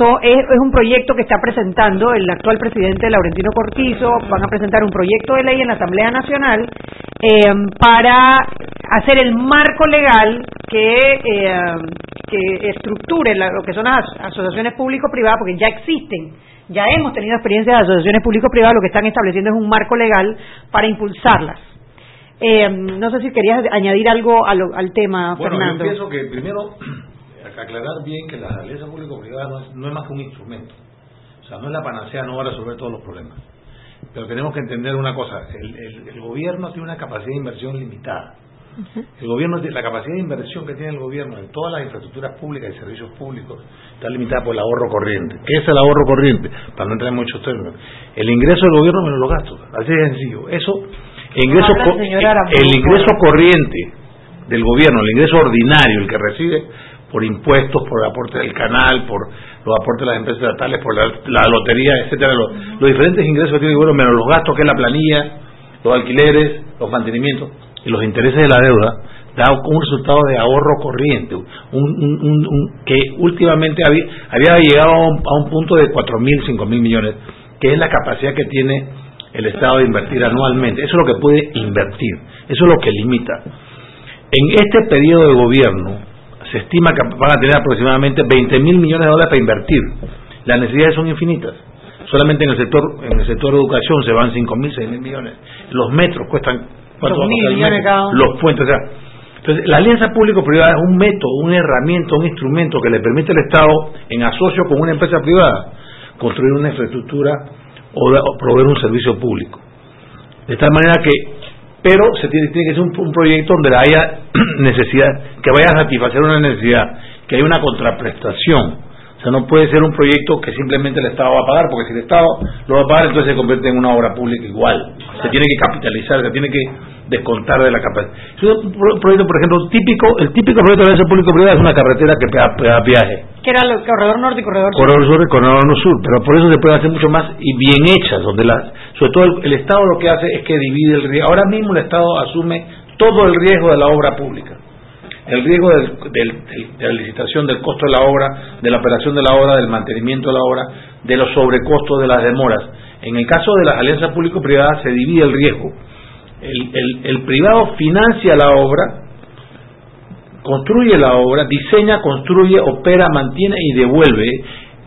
[0.00, 4.48] so- es, es un proyecto que está presentando el actual presidente Laurentino Cortizo, van a
[4.48, 6.66] presentar un proyecto de ley en la Asamblea Nacional
[7.22, 8.38] eh, para
[8.98, 11.60] hacer el marco legal que, eh,
[12.30, 16.32] que estructure la- lo que son las asociaciones público-privadas, porque ya existen
[16.72, 20.36] ya hemos tenido experiencias de asociaciones público-privadas, lo que están estableciendo es un marco legal
[20.70, 21.58] para impulsarlas.
[22.40, 25.84] Eh, no sé si querías añadir algo al tema, bueno, Fernando.
[25.84, 26.74] Yo pienso que primero
[27.58, 30.74] aclarar bien que la alianza público-privada no es, no es más que un instrumento.
[31.42, 33.38] O sea, no es la panacea, no va a resolver todos los problemas.
[34.14, 38.34] Pero tenemos que entender una cosa, el, el, gobierno tiene una capacidad de inversión limitada.
[39.20, 42.72] El gobierno, la capacidad de inversión que tiene el gobierno en todas las infraestructuras públicas
[42.74, 43.60] y servicios públicos
[43.94, 45.36] está limitada por el ahorro corriente.
[45.44, 46.50] ¿Qué es el ahorro corriente?
[46.76, 47.74] Para no entrar en muchos términos.
[48.14, 49.60] El ingreso del gobierno menos los gastos.
[49.74, 50.48] Así de sencillo.
[50.48, 50.72] Eso,
[51.34, 53.92] el ingreso, el ingreso corriente
[54.48, 56.64] del gobierno, el ingreso ordinario, el que recibe
[57.10, 59.28] por impuestos, por el aporte del canal, por
[59.64, 63.74] los aportes de las empresas estatales, por la, lotería, etcétera, los, diferentes ingresos que tiene
[63.74, 65.32] el menos los gastos que es la planilla,
[65.84, 67.50] los alquileres, los mantenimientos
[67.84, 68.96] y los intereses de la deuda,
[69.36, 75.90] da un resultado de ahorro corriente, un, que últimamente había, llegado a un, punto de
[75.90, 77.14] 4.000, 5.000 millones,
[77.60, 78.88] que es la capacidad que tiene
[79.32, 80.82] el Estado de invertir anualmente.
[80.82, 82.14] Eso es lo que puede invertir,
[82.48, 83.32] eso es lo que limita.
[84.32, 86.09] En este periodo de gobierno,
[86.50, 89.80] se estima que van a tener aproximadamente 20 mil millones de dólares para invertir.
[90.44, 91.54] Las necesidades son infinitas.
[92.06, 95.00] Solamente en el sector en el sector de educación se van 5 mil, 6 mil
[95.00, 95.34] millones.
[95.70, 96.66] Los metros cuestan
[96.98, 98.78] ¿cuánto millones cada Los puentes, o sea,
[99.40, 103.38] entonces, la alianza público-privada es un método, una herramienta, un instrumento que le permite al
[103.38, 105.72] Estado, en asocio con una empresa privada,
[106.18, 107.32] construir una infraestructura
[107.94, 109.58] o proveer un servicio público.
[110.46, 111.10] De tal manera que
[111.82, 114.18] pero se tiene, tiene que ser un, proyecto donde haya
[114.58, 115.08] necesidad,
[115.42, 116.84] que vaya a satisfacer una necesidad,
[117.26, 118.90] que haya una contraprestación.
[119.18, 121.88] O sea, no puede ser un proyecto que simplemente el Estado va a pagar, porque
[121.88, 122.26] si el Estado
[122.66, 124.94] lo va a pagar, entonces se convierte en una obra pública igual.
[125.22, 126.58] Se tiene que capitalizar, se tiene que
[127.10, 128.14] descontar de la capacidad.
[128.36, 132.26] Es un proyecto, por ejemplo, típico, el típico proyecto de público-privada es una carretera que
[132.30, 133.26] pega, viaje.
[133.42, 134.86] Que era el corredor norte y corredor sur.
[134.86, 137.82] Corredor sur y corredor sur, pero por eso se puede hacer mucho más y bien
[137.90, 141.28] hechas, donde la, sobre todo el, Estado lo que hace es que divide el riesgo.
[141.28, 142.64] Ahora mismo el Estado asume
[142.96, 144.56] todo el riesgo de la obra pública.
[145.26, 149.22] El riesgo del, de la licitación, del costo de la obra, de la operación de
[149.22, 150.62] la obra, del mantenimiento de la obra,
[151.04, 152.62] de los sobrecostos de las demoras.
[153.02, 155.72] En el caso de las alianzas público-privadas se divide el riesgo
[156.42, 159.02] el, privado financia la obra,
[160.42, 164.44] construye la obra, diseña, construye, opera, mantiene y devuelve.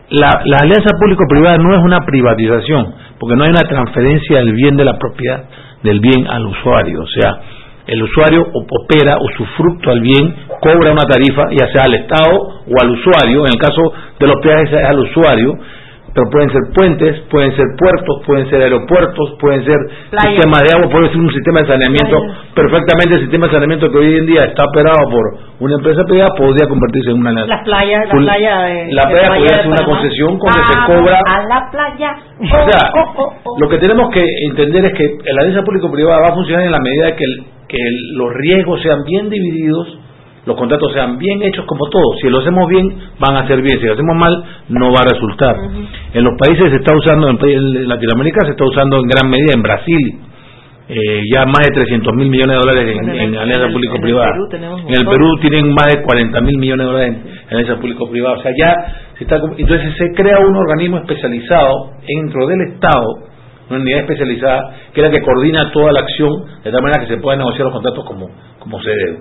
[0.10, 0.30] La,
[0.62, 4.98] alianza público-privada no es una privatización, porque no hay una transferencia del bien de la
[4.98, 5.46] propiedad
[5.84, 7.02] del bien al usuario.
[7.02, 7.38] O sea,
[7.88, 12.32] el usuario opera o su fruto al bien, cobra una tarifa, ya sea al Estado
[12.32, 13.46] o al usuario.
[13.46, 15.58] En el caso de los peajes es al usuario
[16.14, 19.78] pero pueden ser puentes, pueden ser puertos, pueden ser aeropuertos, pueden ser
[20.12, 22.18] sistemas de agua, puede ser un sistema de saneamiento.
[22.54, 25.24] Perfectamente el sistema de saneamiento que hoy en día está operado por
[25.60, 27.46] una empresa privada podría convertirse en una...
[27.46, 28.94] Las playas, la playa de...
[28.94, 31.20] La playa podría ser una concesión donde se cobra...
[31.34, 32.18] A la playa.
[32.40, 36.20] o sea, oh, oh, oh, lo que tenemos que entender es que la alianza público-privada
[36.22, 37.26] va a funcionar en la medida de que,
[37.68, 37.78] que
[38.14, 40.03] los riesgos sean bien divididos
[40.46, 42.20] los contratos sean bien hechos como todos.
[42.22, 42.86] Si lo hacemos bien,
[43.18, 43.80] van a ser bien.
[43.80, 45.56] Si lo hacemos mal, no va a resultar.
[46.14, 49.64] En los países se está usando, en Latinoamérica se está usando en gran medida, en
[49.64, 50.20] Brasil,
[50.90, 54.36] eh, ya más de 300 mil millones de dólares en, alianza público-privada.
[54.52, 57.16] En el Perú tienen más de 40 mil millones de dólares
[57.50, 58.36] en alianza público-privada.
[58.36, 58.76] O sea, ya
[59.18, 59.38] se está.
[59.38, 63.08] Entonces se crea un organismo especializado dentro del Estado,
[63.70, 66.32] una unidad especializada, que es la que coordina toda la acción
[66.66, 68.28] de tal manera que se puedan negociar los contratos como,
[68.60, 69.20] como se debe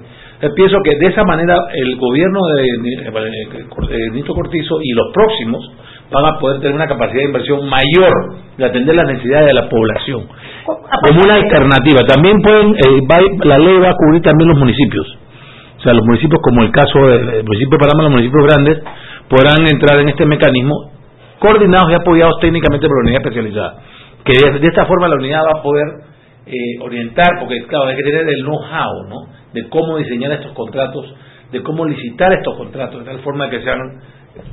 [0.50, 5.70] pienso que de esa manera el gobierno de, Nito Cortizo y los próximos
[6.10, 8.12] van a poder tener una capacidad de inversión mayor
[8.58, 10.26] de atender las necesidades de la población
[10.64, 12.00] como una alternativa.
[12.06, 15.18] También pueden, eh, la ley va a cubrir también los municipios.
[15.78, 18.78] O sea, los municipios como el caso del municipio de Panamá, los municipios grandes,
[19.28, 20.92] podrán entrar en este mecanismo
[21.38, 23.74] coordinados y apoyados técnicamente por la unidad especializada.
[24.24, 25.86] Que de, esta forma la unidad va a poder
[26.46, 29.16] eh, orientar, porque claro, hay que tener el know-how, ¿no?
[29.52, 31.14] de cómo diseñar estos contratos,
[31.50, 34.00] de cómo licitar estos contratos, de tal forma que sean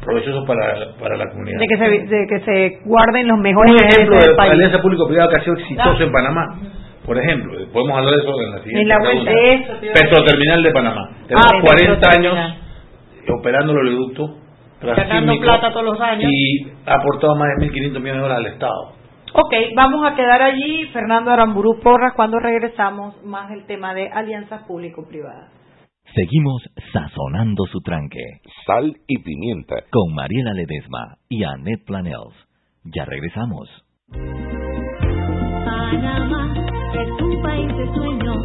[0.03, 1.59] provechosos para, para la comunidad.
[1.59, 5.29] De que, se, de que se guarden los mejores Un ejemplo de la alianza público-privada
[5.29, 6.59] que ha sido exitoso en Panamá.
[7.05, 11.09] Por ejemplo, podemos hablar de eso en la siguiente en la Petroterminal de Panamá.
[11.27, 12.35] Tenemos 40 ah, años
[13.29, 14.35] operando el oleoducto
[14.79, 18.98] plata todos los años y ha aportado más de 1.500 millones de dólares al Estado.
[19.33, 20.85] Ok, vamos a quedar allí.
[20.87, 25.51] Fernando Aramburu Porras, cuando regresamos, más el tema de alianzas público-privadas.
[26.15, 28.41] Seguimos sazonando su tranque.
[28.65, 29.75] Sal y pimienta.
[29.91, 32.33] Con Mariela Ledesma y Annette Planels.
[32.83, 33.69] Ya regresamos.
[35.65, 36.53] Panamá
[36.93, 38.43] es un país de sueños,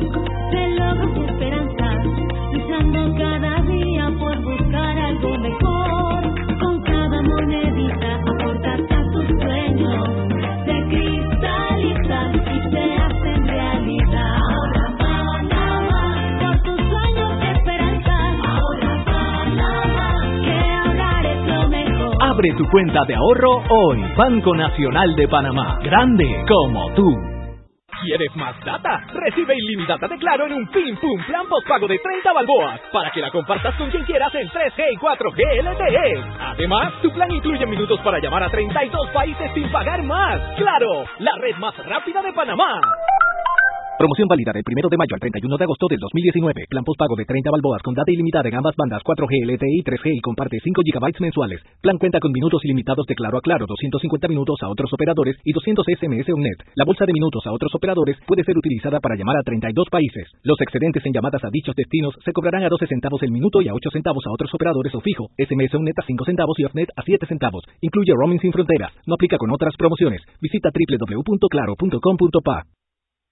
[0.51, 2.05] de logros y esperanzas,
[2.53, 6.59] luchando cada día por buscar algo mejor.
[6.61, 8.13] Con cada monedita
[22.35, 24.03] Abre tu cuenta de ahorro hoy.
[24.16, 25.79] Banco Nacional de Panamá.
[25.85, 27.14] Grande como tú.
[28.03, 29.07] ¿Quieres más data?
[29.14, 33.20] Recibe ilimitada de Claro en un Pim Pum Plan Postpago de 30 balboas para que
[33.20, 36.25] la compartas con quien quieras en 3G y 4G LTE.
[36.40, 40.40] Además, tu plan incluye minutos para llamar a 32 países sin pagar más.
[40.57, 41.05] ¡Claro!
[41.20, 42.81] La red más rápida de Panamá.
[44.05, 46.69] Promoción válida del 1 de mayo al 31 de agosto del 2019.
[46.69, 50.12] Plan postpago de 30 balboas con data ilimitada en ambas bandas 4G LTE y 3G
[50.12, 51.64] y comparte 5 GB mensuales.
[51.81, 55.55] Plan cuenta con minutos ilimitados de Claro a Claro, 250 minutos a otros operadores y
[55.57, 56.69] 200 SMS UNET.
[56.77, 60.29] La bolsa de minutos a otros operadores puede ser utilizada para llamar a 32 países.
[60.43, 63.69] Los excedentes en llamadas a dichos destinos se cobrarán a 12 centavos el minuto y
[63.69, 65.31] a 8 centavos a otros operadores o fijo.
[65.38, 67.64] SMS UNET a 5 centavos y OFNET a 7 centavos.
[67.81, 68.93] Incluye roaming sin fronteras.
[69.07, 70.21] No aplica con otras promociones.
[70.43, 72.84] Visita www.claro.com.pa.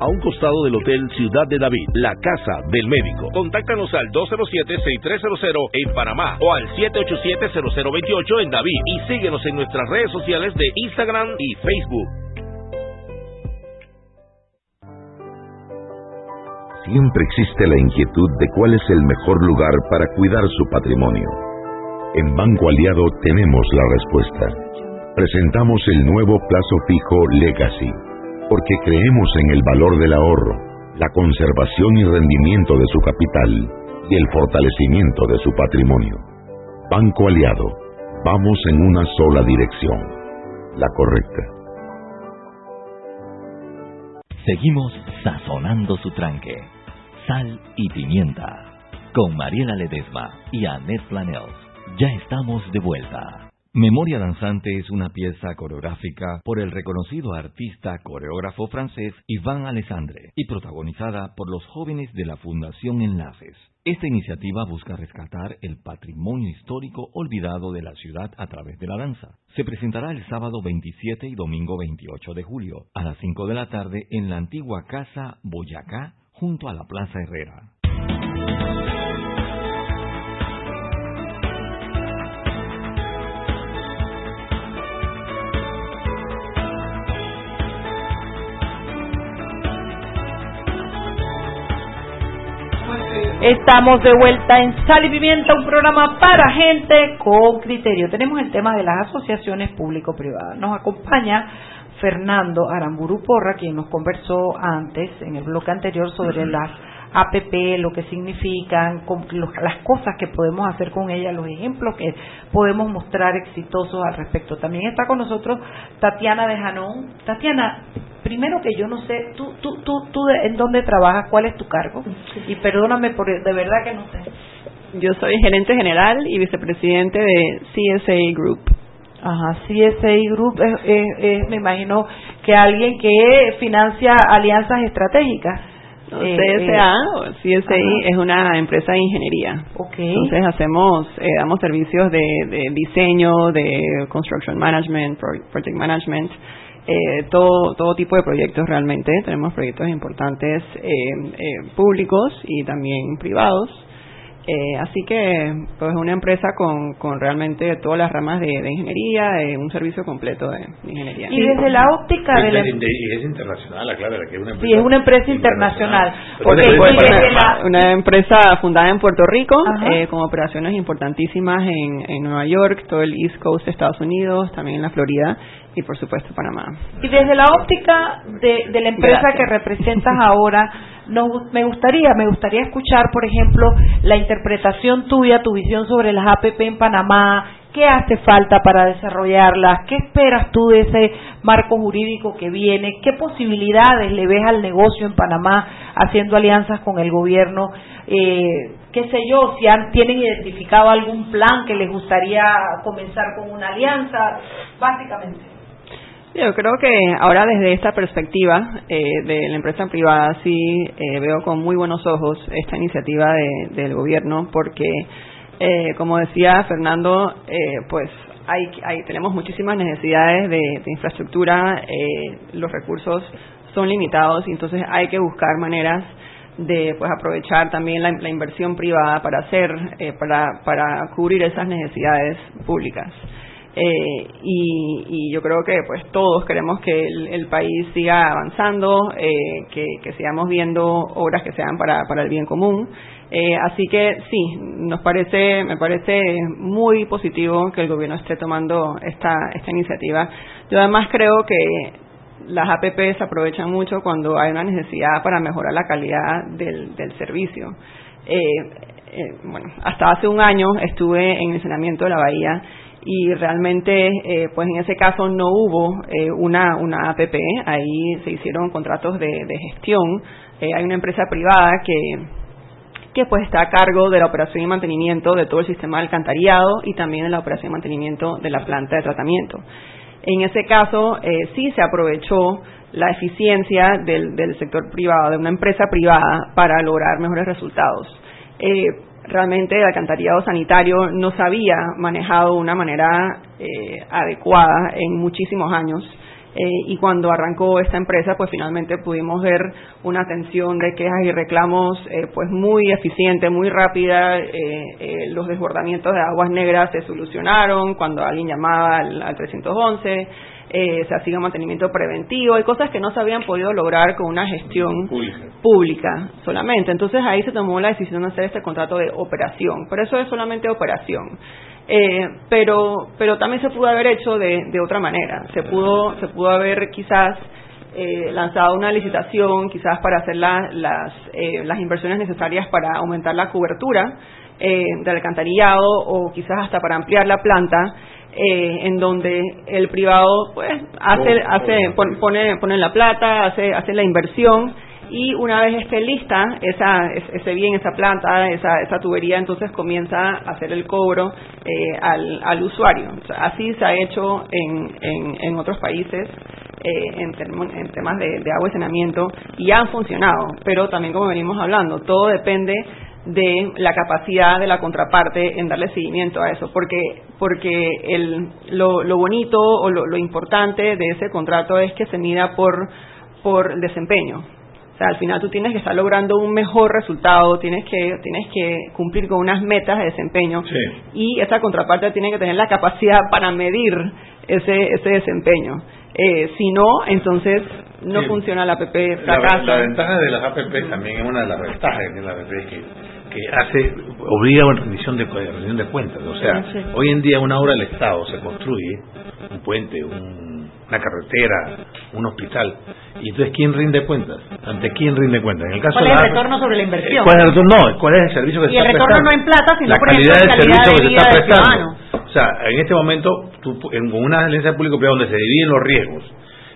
[0.00, 3.28] a un costado del Hotel Ciudad de David, la casa del médico.
[3.32, 10.10] Contáctanos al 207-6300 en Panamá o al 787-0028 en David y síguenos en nuestras redes
[10.10, 12.24] sociales de Instagram y Facebook.
[16.84, 21.28] Siempre existe la inquietud de cuál es el mejor lugar para cuidar su patrimonio.
[22.14, 24.74] En Banco Aliado tenemos la respuesta.
[25.16, 28.13] Presentamos el nuevo plazo fijo Legacy,
[28.48, 30.54] porque creemos en el valor del ahorro,
[30.96, 33.72] la conservación y rendimiento de su capital
[34.10, 36.16] y el fortalecimiento de su patrimonio.
[36.90, 37.66] Banco Aliado,
[38.24, 39.98] vamos en una sola dirección,
[40.76, 41.54] la correcta.
[44.44, 46.54] Seguimos sazonando su tranque.
[47.26, 48.46] Sal y pimienta.
[49.14, 51.54] Con Mariela Ledesma y Annette Planels.
[51.98, 53.43] Ya estamos de vuelta.
[53.76, 60.46] Memoria Danzante es una pieza coreográfica por el reconocido artista coreógrafo francés Ivan Alessandre y
[60.46, 63.56] protagonizada por los jóvenes de la Fundación Enlaces.
[63.84, 68.96] Esta iniciativa busca rescatar el patrimonio histórico olvidado de la ciudad a través de la
[68.96, 69.38] danza.
[69.56, 73.68] Se presentará el sábado 27 y domingo 28 de julio a las 5 de la
[73.70, 77.73] tarde en la antigua Casa Boyacá junto a la Plaza Herrera.
[93.44, 98.08] Estamos de vuelta en Sal y Pimienta, un programa para gente con criterio.
[98.08, 100.56] Tenemos el tema de las asociaciones público-privadas.
[100.56, 101.46] Nos acompaña
[102.00, 106.70] Fernando Aramburu Porra, quien nos conversó antes, en el bloque anterior, sobre las
[107.14, 111.96] APP, lo que significan, con los- las cosas que podemos hacer con ellas, los ejemplos
[111.96, 112.12] que
[112.52, 114.56] podemos mostrar exitosos al respecto.
[114.56, 115.58] También está con nosotros
[116.00, 117.10] Tatiana de Janón.
[117.24, 117.84] Tatiana,
[118.22, 121.56] primero que yo no sé, tú, tú, tú, tú de- en dónde trabajas, cuál es
[121.56, 122.02] tu cargo,
[122.48, 124.30] y perdóname por de verdad que no sé.
[125.00, 128.60] Yo soy gerente general y vicepresidente de CSA Group.
[129.22, 132.06] Ajá, CSA Group, es- es- es, me imagino
[132.44, 135.60] que alguien que financia alianzas estratégicas.
[136.22, 138.08] Eh, CSA eh, o CSI ajá.
[138.10, 139.64] es una empresa de ingeniería.
[139.98, 146.30] Entonces hacemos, eh, damos servicios de, de diseño, de construction management, pro- project management,
[146.86, 149.10] eh, todo, todo tipo de proyectos realmente.
[149.24, 153.83] Tenemos proyectos importantes eh, eh, públicos y también privados.
[154.46, 159.30] Eh, así que, pues, una empresa con, con realmente todas las ramas de, de ingeniería,
[159.58, 161.28] un servicio completo de, de ingeniería.
[161.30, 162.60] Y desde la óptica de la...
[162.60, 164.66] Y es internacional, aclara que es una empresa.
[164.66, 166.12] Sí, es una empresa internacional.
[166.56, 169.56] Desde la- Una empresa fundada en Puerto Rico,
[169.90, 174.52] eh, con operaciones importantísimas en, en Nueva York, todo el East Coast de Estados Unidos,
[174.52, 175.38] también en la Florida
[175.76, 176.66] y por supuesto Panamá.
[177.02, 179.36] Y desde la óptica de, de la empresa Gracias.
[179.40, 180.70] que representas ahora,
[181.06, 183.70] me gustaría, me gustaría escuchar, por ejemplo,
[184.02, 189.80] la interpretación tuya, tu visión sobre las APP en Panamá, qué hace falta para desarrollarlas,
[189.86, 191.12] qué esperas tú de ese
[191.42, 196.98] marco jurídico que viene, qué posibilidades le ves al negocio en Panamá haciendo alianzas con
[196.98, 197.70] el gobierno,
[198.06, 202.44] eh, qué sé yo, si han, tienen identificado algún plan que les gustaría
[202.84, 204.38] comenzar con una alianza,
[204.78, 205.53] básicamente.
[206.34, 211.42] Yo creo que ahora desde esta perspectiva eh, de la empresa privada sí eh, veo
[211.44, 214.84] con muy buenos ojos esta iniciativa de- del gobierno porque,
[215.60, 217.56] eh, como decía Fernando, eh,
[217.88, 218.10] pues
[218.48, 221.80] hay, tenemos muchísimas necesidades de, de infraestructura,
[222.52, 223.22] los recursos
[223.72, 226.04] son limitados y entonces hay que buscar maneras
[226.58, 229.70] de pues aprovechar también la, la inversión privada para hacer
[230.20, 230.84] para para
[231.16, 233.10] cubrir esas necesidades públicas
[233.76, 239.66] eh, y, yo creo que pues todos queremos que el, el país siga avanzando eh,
[239.72, 242.88] que, sigamos viendo obras que sean para, para el bien común
[243.32, 246.20] eh, así que sí nos parece me parece
[246.56, 250.28] muy positivo que el gobierno esté tomando esta esta iniciativa
[250.70, 252.04] yo además creo que
[252.46, 257.16] las APP se aprovechan mucho cuando hay una necesidad para mejorar la calidad del, del
[257.16, 257.68] servicio.
[259.14, 262.62] Eh, bueno, hasta hace un año estuve en el saneamiento de la bahía
[263.04, 267.34] y realmente, eh, pues en ese caso no hubo eh, una, una APP,
[267.66, 270.22] ahí se hicieron contratos de, gestión.
[270.60, 271.94] Eh, hay una empresa privada que,
[273.12, 276.04] que pues está a cargo de la operación y mantenimiento de todo el sistema de
[276.04, 279.58] alcantarillado y también de la operación y mantenimiento de la planta de tratamiento.
[280.22, 285.50] En ese caso, eh, sí se aprovechó la eficiencia del, del, sector privado, de una
[285.50, 288.18] empresa privada, para lograr mejores resultados.
[288.58, 288.84] Eh,
[289.26, 295.72] realmente el alcantarillado sanitario no se había manejado de una manera eh, adecuada en muchísimos
[295.72, 296.02] años.
[296.56, 299.60] Eh, y cuando arrancó esta empresa pues finalmente pudimos ver
[300.04, 304.50] una atención de quejas y reclamos eh, pues muy eficiente, muy rápida, eh,
[305.00, 310.28] eh, los desbordamientos de aguas negras se solucionaron cuando alguien llamaba al, al 311,
[310.70, 314.46] eh, se hacía mantenimiento preventivo, hay cosas que no se habían podido lograr con una
[314.46, 315.38] gestión Pública.
[315.62, 316.90] pública solamente.
[316.90, 320.28] Entonces ahí se tomó la decisión de hacer este contrato de operación, pero eso es
[320.28, 321.38] solamente operación.
[321.86, 325.46] Eh, pero pero también se pudo haber hecho de, de otra manera.
[325.52, 327.38] Se pudo se pudo haber quizás
[327.94, 333.34] eh, lanzado una licitación, quizás para hacer la, las eh, las inversiones necesarias para aumentar
[333.34, 334.16] la cobertura
[334.58, 337.76] eh, del alcantarillado o quizás hasta para ampliar la planta
[338.36, 340.70] eh, en donde el privado pues
[341.00, 344.74] hace hace pon- pone pone la plata hace hace la inversión
[345.10, 350.18] y una vez esté lista esa ese bien esa planta esa esa tubería entonces comienza
[350.18, 351.32] a hacer el cobro
[351.64, 353.10] eh, al, al usuario.
[353.22, 356.28] O sea, así se ha hecho en en, en otros países
[356.82, 359.28] eh, en, termo- en temas de, de agua y saneamiento
[359.58, 362.74] y han funcionado pero también como venimos hablando todo depende
[363.26, 367.00] de la capacidad de la contraparte en darle seguimiento a eso, porque
[367.38, 372.18] porque el, lo, lo bonito o lo, lo importante de ese contrato es que se
[372.18, 372.88] mida por
[373.42, 374.38] por desempeño.
[374.94, 378.46] O sea, al final tú tienes que estar logrando un mejor resultado, tienes que tienes
[378.52, 380.62] que cumplir con unas metas de desempeño
[381.14, 383.92] y esa contraparte tiene que tener la capacidad para medir
[384.46, 385.82] ese ese desempeño.
[386.16, 387.62] Eh, si no, entonces
[388.02, 388.26] no Sí.
[388.26, 388.94] funciona la APP,
[389.26, 389.62] La, fracasa.
[389.64, 392.66] la ventaja de las APP también es una de las ventajas tiene la APP es
[392.66, 392.82] que,
[393.34, 396.22] que hace obliga a una rendición de, rendición de cuentas.
[396.22, 396.78] O sea, Sí.
[396.94, 398.98] hoy en día una obra del Estado se construye
[399.50, 402.74] un puente, un- una carretera, un hospital.
[403.20, 404.36] Y entonces, ¿quién rinde cuentas?
[404.64, 405.66] ¿Ante quién rinde cuentas?
[405.68, 407.24] En el caso ¿Cuál de es el retorno sobre la eh, inversión?
[407.24, 407.76] ¿Cuál es el retorno?
[407.92, 409.30] No, ¿cuál es el servicio que Y se el está retorno prestando?
[409.30, 411.30] no en plata, sino la por calidad ejemplo, del calidad servicio de que se está
[411.64, 411.96] prestando.
[412.24, 416.24] O sea, en este momento, tú, en, una alianza público-privada donde se dividen los riesgos,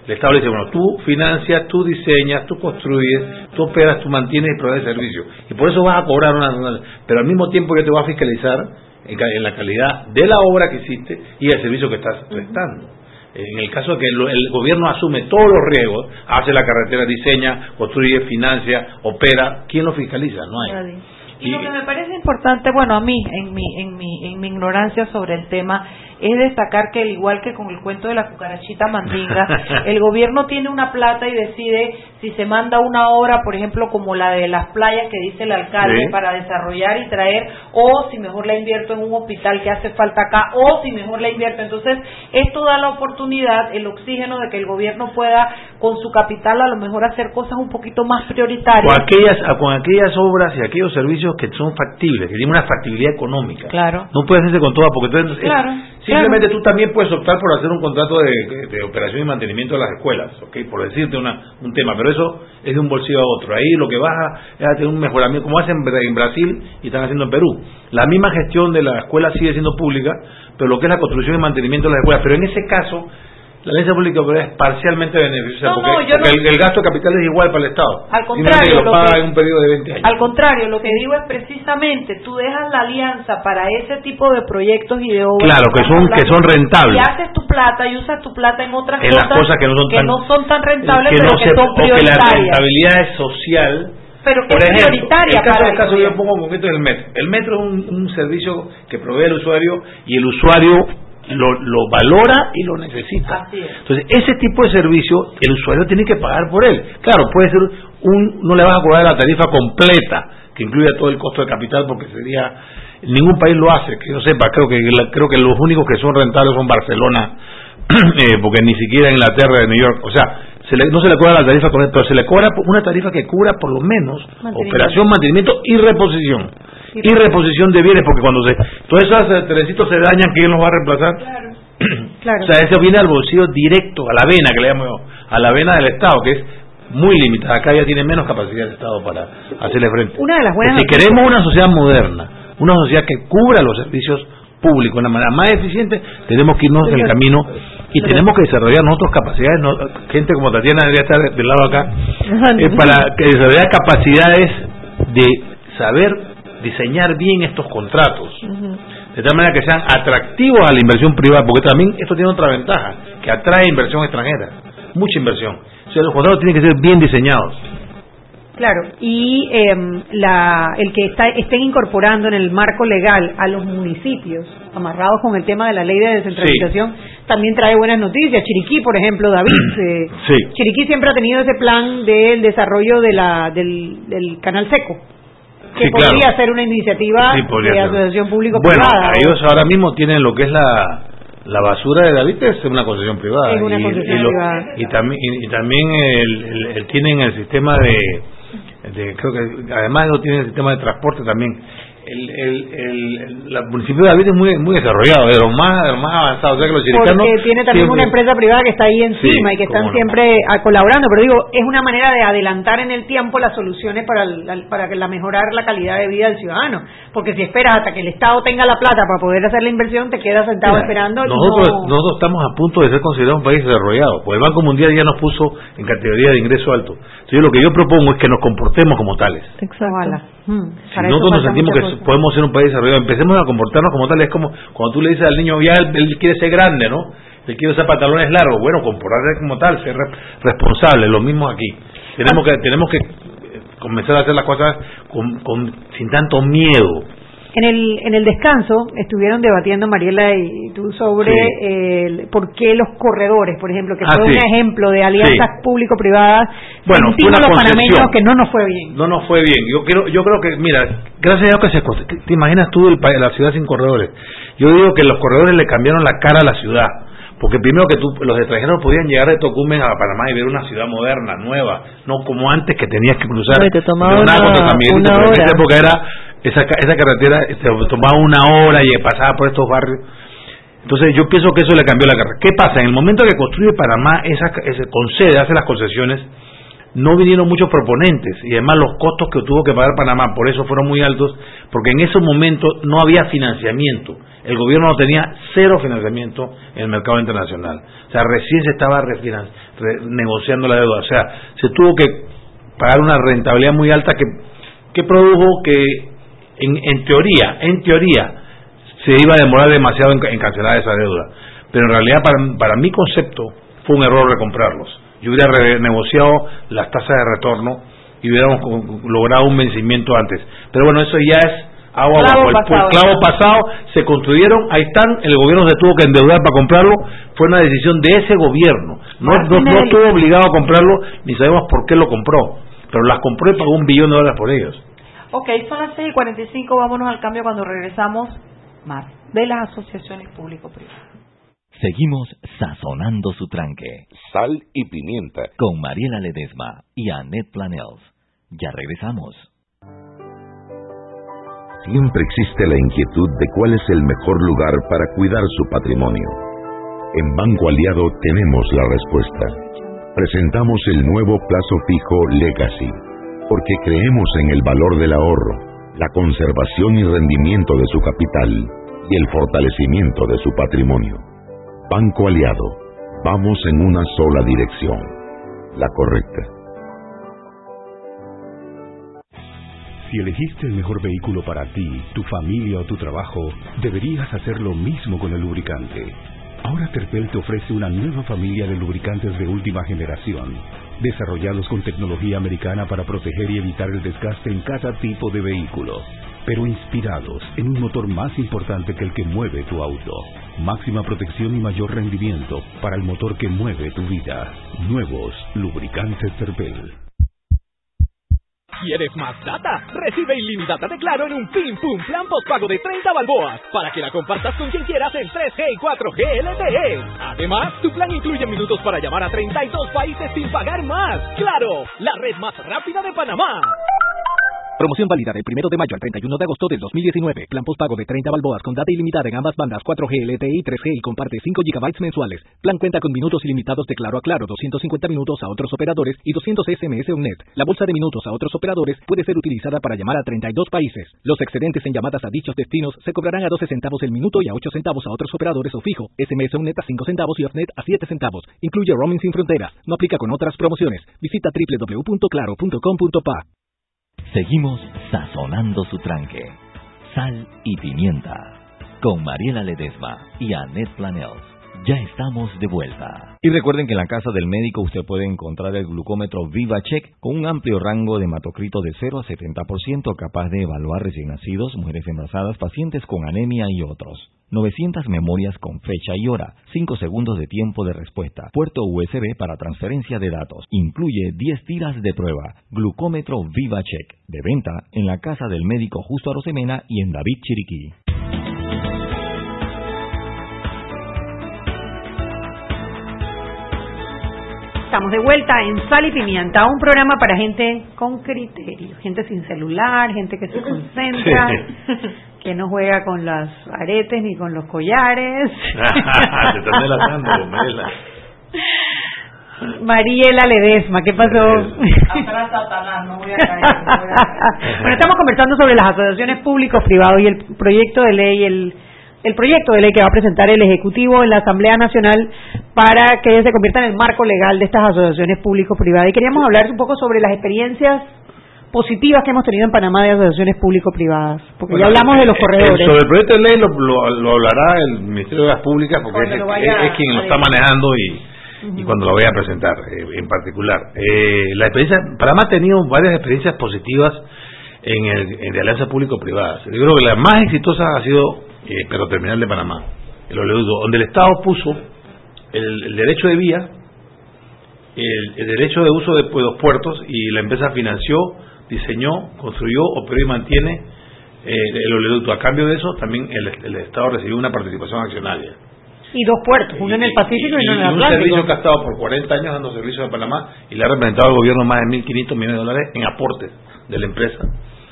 [0.09, 4.51] el Estado le dice, bueno, tú financias, tú diseñas, tú construyes, tú operas, tú mantienes
[4.57, 5.25] y provees servicio.
[5.51, 6.51] Y por eso vas a cobrar una...
[6.57, 8.59] una- Pero al mismo tiempo yo te voy a fiscalizar
[9.07, 12.89] en, la calidad de la obra que hiciste y el servicio que estás prestando.
[13.35, 17.69] En el caso de que el gobierno asume todos los riesgos, hace la carretera, diseña,
[17.79, 20.41] construye, financia, opera, ¿quién lo fiscaliza?
[20.51, 20.73] No hay.
[20.73, 20.99] Nadie.
[21.41, 24.49] Y lo que me parece importante, bueno, a mí, en mi, en mi, en mi
[24.49, 25.87] ignorancia sobre el tema,
[26.21, 29.47] es destacar que al igual que con el cuento de la cucarachita mandinga,
[29.87, 34.15] el gobierno tiene una plata y decide si se manda una obra, por ejemplo, como
[34.17, 36.11] la de las playas que dice el alcalde Sí.
[36.13, 40.23] para desarrollar y traer, o si mejor la invierto en un hospital que hace falta
[40.23, 41.63] acá, o si mejor la invierto.
[41.63, 41.99] Entonces,
[42.33, 45.49] esto da la oportunidad, el oxígeno de que el gobierno pueda,
[45.79, 48.93] con su capital, a lo mejor hacer cosas un poquito más prioritarias.
[48.95, 53.15] Con aquellas, con aquellas obras y aquellos servicios que son factibles, que tienen una factibilidad
[53.15, 53.69] económica.
[53.69, 54.07] Claro.
[54.13, 55.71] No puedes hacerse con todas, porque entonces es- Claro,
[56.09, 59.91] simplemente tú también puedes optar por hacer un contrato de, operación y mantenimiento de las
[59.97, 60.57] escuelas, ¿ok?
[60.71, 63.55] por decirte una, un tema, pero eso es de un bolsillo a otro.
[63.55, 66.87] Ahí lo que vas a, es tener un mejoramiento, como hacen en en Brasil y
[66.87, 67.61] están haciendo en Perú.
[67.91, 70.13] La misma gestión de la escuela sigue siendo pública,
[70.57, 72.23] pero lo que es la construcción y mantenimiento de las escuelas.
[72.23, 73.09] Pero en ese caso,
[73.69, 76.81] la alianza pública es parcialmente beneficiosa, No, porque, no, yo porque no- el, el gasto
[76.81, 78.07] de capital es igual para el Estado.
[78.11, 80.05] Al contrario, lo lo paga que- en un periodo de 20 años.
[80.05, 84.43] Al contrario, lo que digo es precisamente, tú dejas la alianza para ese tipo de
[84.43, 85.49] proyectos y de obras.
[85.49, 86.97] Claro, que son- que son rentables.
[86.97, 89.67] Y haces tu plata y usas tu plata en otras en las cosas, cosas que
[89.69, 91.95] no son tan, son tan rentables, que pero no que se- son o que la
[91.95, 92.33] prioritarias.
[92.33, 93.91] rentabilidad es social
[94.25, 96.41] Pero que por es ejemplo, prioritaria el caso, para el el caso yo pongo un
[96.41, 100.27] concreto del metro el metro es un, un servicio que provee al usuario y el
[100.27, 100.87] usuario
[101.31, 103.49] lo, lo valora y lo necesita.
[103.53, 106.83] Entonces, ese tipo de servicio el usuario tiene que pagar por él.
[107.01, 107.61] Claro, puede ser
[108.03, 111.49] un, no le vas a cobrar la tarifa completa, que incluya todo el costo de
[111.49, 112.53] capital, porque sería,
[113.03, 114.79] ningún país lo hace, que yo sepa, creo que,
[115.13, 117.37] creo que los únicos que son rentables son Barcelona,
[117.89, 121.41] eh, porque ni siquiera Inglaterra, New York, o sea, se le, no se le cobra
[121.41, 125.09] la tarifa completa, pero se le cobra una tarifa que cubra por lo menos operación,
[125.09, 126.51] mantenimiento y reposición
[126.95, 128.55] y reposición de bienes, porque cuando se,
[128.89, 131.15] todos esos trencitos se dañan, ¿quién los va a reemplazar?
[132.21, 132.43] Claro.
[132.43, 135.01] O sea, eso viene al bolsillo directo, a la vena, que le llamo yo,
[135.31, 136.45] a la vena del Estado, que es
[136.91, 137.55] muy limitada.
[137.55, 139.29] Acá ya tiene menos capacidad el Estado para
[139.61, 140.17] hacerle frente.
[140.19, 144.27] Una de las buenas si queremos una sociedad moderna, una sociedad que cubra los servicios
[144.61, 147.47] públicos de una manera más eficiente, tenemos que irnos en el camino
[147.93, 149.71] y tenemos que desarrollar nosotros capacidades, no,
[150.11, 151.91] gente como Tatiana debería estar del lado acá,
[152.59, 154.51] eh, para que desarrollar capacidades
[155.15, 155.27] de
[155.79, 156.13] saber
[156.63, 158.29] diseñar bien estos contratos,
[159.15, 162.49] de tal manera que sean atractivos a la inversión privada, porque también esto tiene otra
[162.49, 164.51] ventaja, que atrae inversión extranjera,
[164.95, 165.57] mucha inversión.
[165.89, 167.55] O sea, los contratos tienen que ser bien diseñados.
[168.59, 173.65] Claro, y em, la, el que está, estén incorporando en el marco legal a los
[173.65, 174.45] municipios,
[174.75, 176.93] amarrados con el tema de la ley de descentralización,
[177.27, 178.43] también trae buenas noticias.
[178.43, 179.49] Chiriquí, por ejemplo, David.
[179.79, 180.35] Eh, sí.
[180.55, 184.97] Chiriquí siempre ha tenido ese plan del desarrollo de la, del, del canal seco
[185.79, 186.37] que Sí, podría claro.
[186.37, 187.79] ser una iniciativa de ser.
[187.79, 189.13] asociación Bueno, público-privada.
[189.25, 191.03] ellos ahora mismo tienen lo que es la,
[191.45, 193.55] la basura de David, es una concesión privada.
[193.55, 194.65] Es una y, concesión y lo- privada.
[194.77, 197.97] y también, y, y también el, el- el- tienen el sistema de,
[198.83, 201.61] de- creo que además lo tienen el sistema de transporte también.
[202.09, 205.53] El, el, el, el- la- el municipio de David es muy muy desarrollado, de los
[205.57, 206.57] más, de los más avanzados.
[206.57, 209.49] O sea que los porque tiene también siempre- una empresa privada que está ahí encima
[209.51, 209.93] Sí, y que están no.
[209.93, 214.05] siempre ah, colaborando, pero digo, es una manera de adelantar en el tiempo las soluciones
[214.07, 216.83] para el- para que la mejorar la calidad de vida del ciudadano,
[217.13, 220.09] porque si esperas hasta que el Estado tenga la plata para poder hacer la inversión,
[220.11, 223.45] te quedas sentado Mira, esperando Nosotros, no- nosotros estamos a punto de ser considerados un
[223.45, 226.95] país desarrollado, porque el Banco Mundial ya nos puso en categoría de ingreso alto.
[226.95, 229.43] Entonces, lo que yo propongo es que nos comportemos como tales.
[229.99, 230.23] Ojalá.
[230.47, 231.81] Hmm, Si nosotros nos sentimos que.
[232.05, 234.27] Podemos ser un país desarrollado, empecemos a comportarnos como tales.
[234.27, 237.13] Es como cuando tú le dices al niño, ya él, quiere ser grande, ¿no?
[237.47, 238.61] Él quiere usar pantalones largos.
[238.61, 240.11] Bueno, comportarse como tal, ser re-
[240.43, 241.69] responsable, lo mismo aquí.
[242.17, 242.99] Tenemos que tenemos que
[243.79, 244.77] comenzar a hacer las cosas
[245.11, 247.05] con, con- sin tanto miedo.
[247.55, 251.49] En el, en el descanso estuvieron debatiendo Mariela y tú sobre Sí.
[251.63, 254.39] el, por qué los corredores, por ejemplo, que Ah, fue sí.
[254.39, 256.47] un ejemplo de alianzas público-privadas.
[256.87, 258.97] Bueno, fue Sentimos una los panameños que no nos fue bien.
[258.97, 259.57] No nos fue bien.
[259.73, 260.85] Yo creo, yo creo que, mira,
[261.21, 264.11] gracias a Dios que se, ¿te imaginas tú el, la ciudad sin corredores?
[264.59, 266.87] Yo digo que los corredores le cambiaron la cara a la ciudad.
[267.41, 270.65] Porque primero que tú, los extranjeros podían llegar de Tocumen a Panamá y ver una
[270.67, 273.61] ciudad moderna, nueva, no como antes que tenías que cruzar.
[273.61, 275.53] No, y te tomaba una- una pero en esa hora.
[275.55, 276.03] época era,
[276.43, 280.01] esa, esa carretera te tomaba una hora y pasaba por estos barrios.
[280.83, 282.39] Entonces yo pienso que eso le cambió la carrera.
[282.41, 282.81] ¿Qué pasa?
[282.81, 286.21] En el momento que construye Panamá, esa, ese concede, hace las concesiones,
[286.95, 290.65] no vinieron muchos proponentes y además los costos que tuvo que pagar Panamá por eso
[290.65, 291.37] fueron muy altos
[291.71, 294.17] porque en ese momento no había financiamiento.
[294.45, 295.23] El gobierno no tenía
[295.53, 297.83] cero financiamiento en el mercado internacional.
[298.09, 299.05] O sea, recién se estaba
[300.09, 301.01] negociando la deuda.
[301.01, 301.23] O sea,
[301.61, 302.05] se tuvo que
[302.79, 304.25] pagar una rentabilidad muy alta que,
[304.95, 306.18] que produjo que
[306.61, 308.35] en, en teoría, en teoría,
[309.05, 311.29] se iba a demorar demasiado en, en cancelar esa deuda.
[311.71, 313.45] Pero en realidad, para, para mi concepto,
[313.87, 315.01] fue un error recomprarlos.
[315.21, 316.31] Yo hubiera renegociado
[316.71, 317.81] las tasas de retorno
[318.23, 318.61] y hubiéramos
[319.05, 320.41] logrado un vencimiento antes.
[320.73, 322.89] Pero bueno, eso ya es agua Clavo bajo el, pasado.
[322.91, 323.61] clavo pasado.
[323.95, 326.95] Se construyeron, ahí están, el gobierno se tuvo que endeudar para comprarlo.
[327.35, 329.01] Fue una decisión de ese gobierno.
[329.21, 332.59] No, no, estuvo obligado a comprarlo, ni sabemos por qué lo compró.
[332.91, 334.83] Pero las compró y pagó un billón de dólares por ellos.
[335.31, 338.29] Ok, son las 6 y 45, vámonos al cambio cuando regresamos
[338.87, 341.09] más de las asociaciones público-privadas.
[341.81, 344.09] Seguimos sazonando su tranque.
[344.33, 345.43] Sal y pimienta.
[345.59, 348.03] Con Mariela Ledesma y Annette Planels.
[348.51, 349.37] Ya regresamos.
[351.85, 356.29] Siempre existe la inquietud de cuál es el mejor lugar para cuidar su patrimonio.
[357.15, 359.47] En Banco Aliado tenemos la respuesta.
[360.17, 362.91] Presentamos el nuevo plazo fijo Legacy,
[363.49, 365.59] porque creemos en el valor del ahorro,
[365.97, 368.51] la conservación y rendimiento de su capital
[369.11, 371.17] y el fortalecimiento de su patrimonio.
[371.91, 372.77] Banco Aliado,
[373.25, 375.01] vamos en una sola dirección,
[375.77, 376.59] la correcta.
[380.11, 383.51] Si elegiste el mejor vehículo para ti, tu familia o tu trabajo,
[383.83, 386.15] deberías hacer lo mismo con el lubricante.
[386.65, 390.55] Ahora Terpel te ofrece una nueva familia de lubricantes de última generación,
[391.01, 396.03] desarrollados con tecnología americana para proteger y evitar el desgaste en cada tipo de vehículo,
[396.47, 400.13] pero inspirados en un motor más importante que el que mueve tu auto.
[400.59, 404.53] máxima protección y mayor rendimiento para el motor que mueve tu vida.
[404.89, 407.08] Nuevos lubricantes Terpel.
[408.81, 409.83] ¿Quieres más data?
[409.93, 414.01] Recibe ilimitada de Claro en un Pim Pum Plan Postpago de 30 balboas para que
[414.01, 417.05] la compartas con quien quieras en 3G y 4G LTE.
[417.21, 421.21] Además, tu plan incluye minutos para llamar a 32 países sin pagar más.
[421.37, 421.85] ¡Claro!
[421.99, 423.61] La red más rápida de Panamá.
[424.79, 427.51] Promoción válida del 1 de mayo al 31 de agosto del 2019.
[427.51, 430.87] Plan postpago de 30 balboas con data ilimitada en ambas bandas 4G, LTE y 3G
[430.95, 432.39] y comparte 5 GB mensuales.
[432.63, 436.31] Plan cuenta con minutos ilimitados de Claro a Claro, 250 minutos a otros operadores y
[436.31, 437.43] 200 SMS UNET.
[437.59, 441.11] La bolsa de minutos a otros operadores puede ser utilizada para llamar a 32 países.
[441.25, 444.49] Los excedentes en llamadas a dichos destinos se cobrarán a 12 centavos el minuto y
[444.49, 446.07] a 8 centavos a otros operadores o fijo.
[446.23, 448.45] SMS UNET a 5 centavos y OFNET a 7 centavos.
[448.61, 449.75] Incluye roaming sin fronteras.
[449.89, 451.03] No aplica con otras promociones.
[451.21, 453.43] Visita www.claro.com.pa.
[454.33, 454.79] Seguimos
[455.11, 456.43] sazonando su tranque.
[457.15, 458.37] Sal y pimienta.
[459.01, 461.58] Con Mariela Ledesma y Annette Planels.
[461.89, 463.39] Ya estamos de vuelta.
[463.41, 467.39] Y recuerden que en la casa del médico usted puede encontrar el glucómetro VivaCheck con
[467.39, 472.07] un amplio rango de hematocrito de 0 a 70% capaz de evaluar recién nacidos, mujeres
[472.07, 474.19] embarazadas, pacientes con anemia y otros.
[474.51, 479.57] 900 memorias con fecha y hora, 5 segundos de tiempo de respuesta, puerto USB para
[479.57, 485.47] transferencia de datos, incluye 10 tiras de prueba, glucómetro VivaCheck, de venta en la casa
[485.49, 488.08] del médico Justo Arosemena y en David Chiriquí.
[494.89, 499.47] Estamos de vuelta en Sal y Pimienta, un programa para gente con criterio, gente sin
[499.47, 501.51] celular, gente que se concentra,
[502.43, 505.51] que no juega con los aretes ni con los collares.
[505.75, 507.91] Estás relatando, Mariela.
[509.83, 511.53] Mariela Ledesma, ¿qué pasó?
[512.09, 513.61] Atrás Satanás, no voy a caer.
[513.85, 514.81] no voy a caer.
[514.81, 518.75] Bueno, estamos conversando sobre las asociaciones públicos-privados y el proyecto de ley, el,
[519.25, 522.29] el proyecto de ley que va a presentar el Ejecutivo en la Asamblea Nacional
[522.75, 526.09] para que se convierta en el marco legal de estas asociaciones público-privadas.
[526.09, 528.03] Y queríamos hablar un poco sobre las experiencias
[528.71, 532.41] positivas que hemos tenido en Panamá de asociaciones público-privadas, porque ya hablamos de los Eh,
[532.41, 532.87] corredores.
[532.87, 536.23] Sobre el proyecto de ley lo, lo- lo hablará el Ministerio de las Públicas porque
[536.25, 540.81] es, quien lo está manejando y, y cuando lo vaya a presentar eh, en particular.
[540.95, 544.13] Eh, la experiencia, Panamá ha tenido varias experiencias positivas
[544.83, 546.65] en el en de alianzas público-privadas.
[546.67, 549.85] Yo creo que la más exitosa ha sido eh, Petroterminal de Panamá,
[550.29, 551.71] el oleoducto, donde el Estado puso
[552.53, 553.71] el, el derecho de vía,
[554.97, 558.17] el, el derecho de uso de pues, los puertos y la empresa financió,
[558.69, 560.83] diseñó, construyó, operó y mantiene
[561.45, 562.33] eh, el oleoducto.
[562.33, 565.53] A cambio de eso, también el, el Estado recibió una participación accionaria.
[566.13, 568.47] Y dos puertos, uno en el Pacífico y, Y, uno en el un servicio Atlántico.
[568.47, 571.35] que ha estado por 40 años dando servicio a Panamá y le ha representado al
[571.37, 573.53] gobierno más de 1.500 millones de dólares en aportes
[573.89, 574.39] de la empresa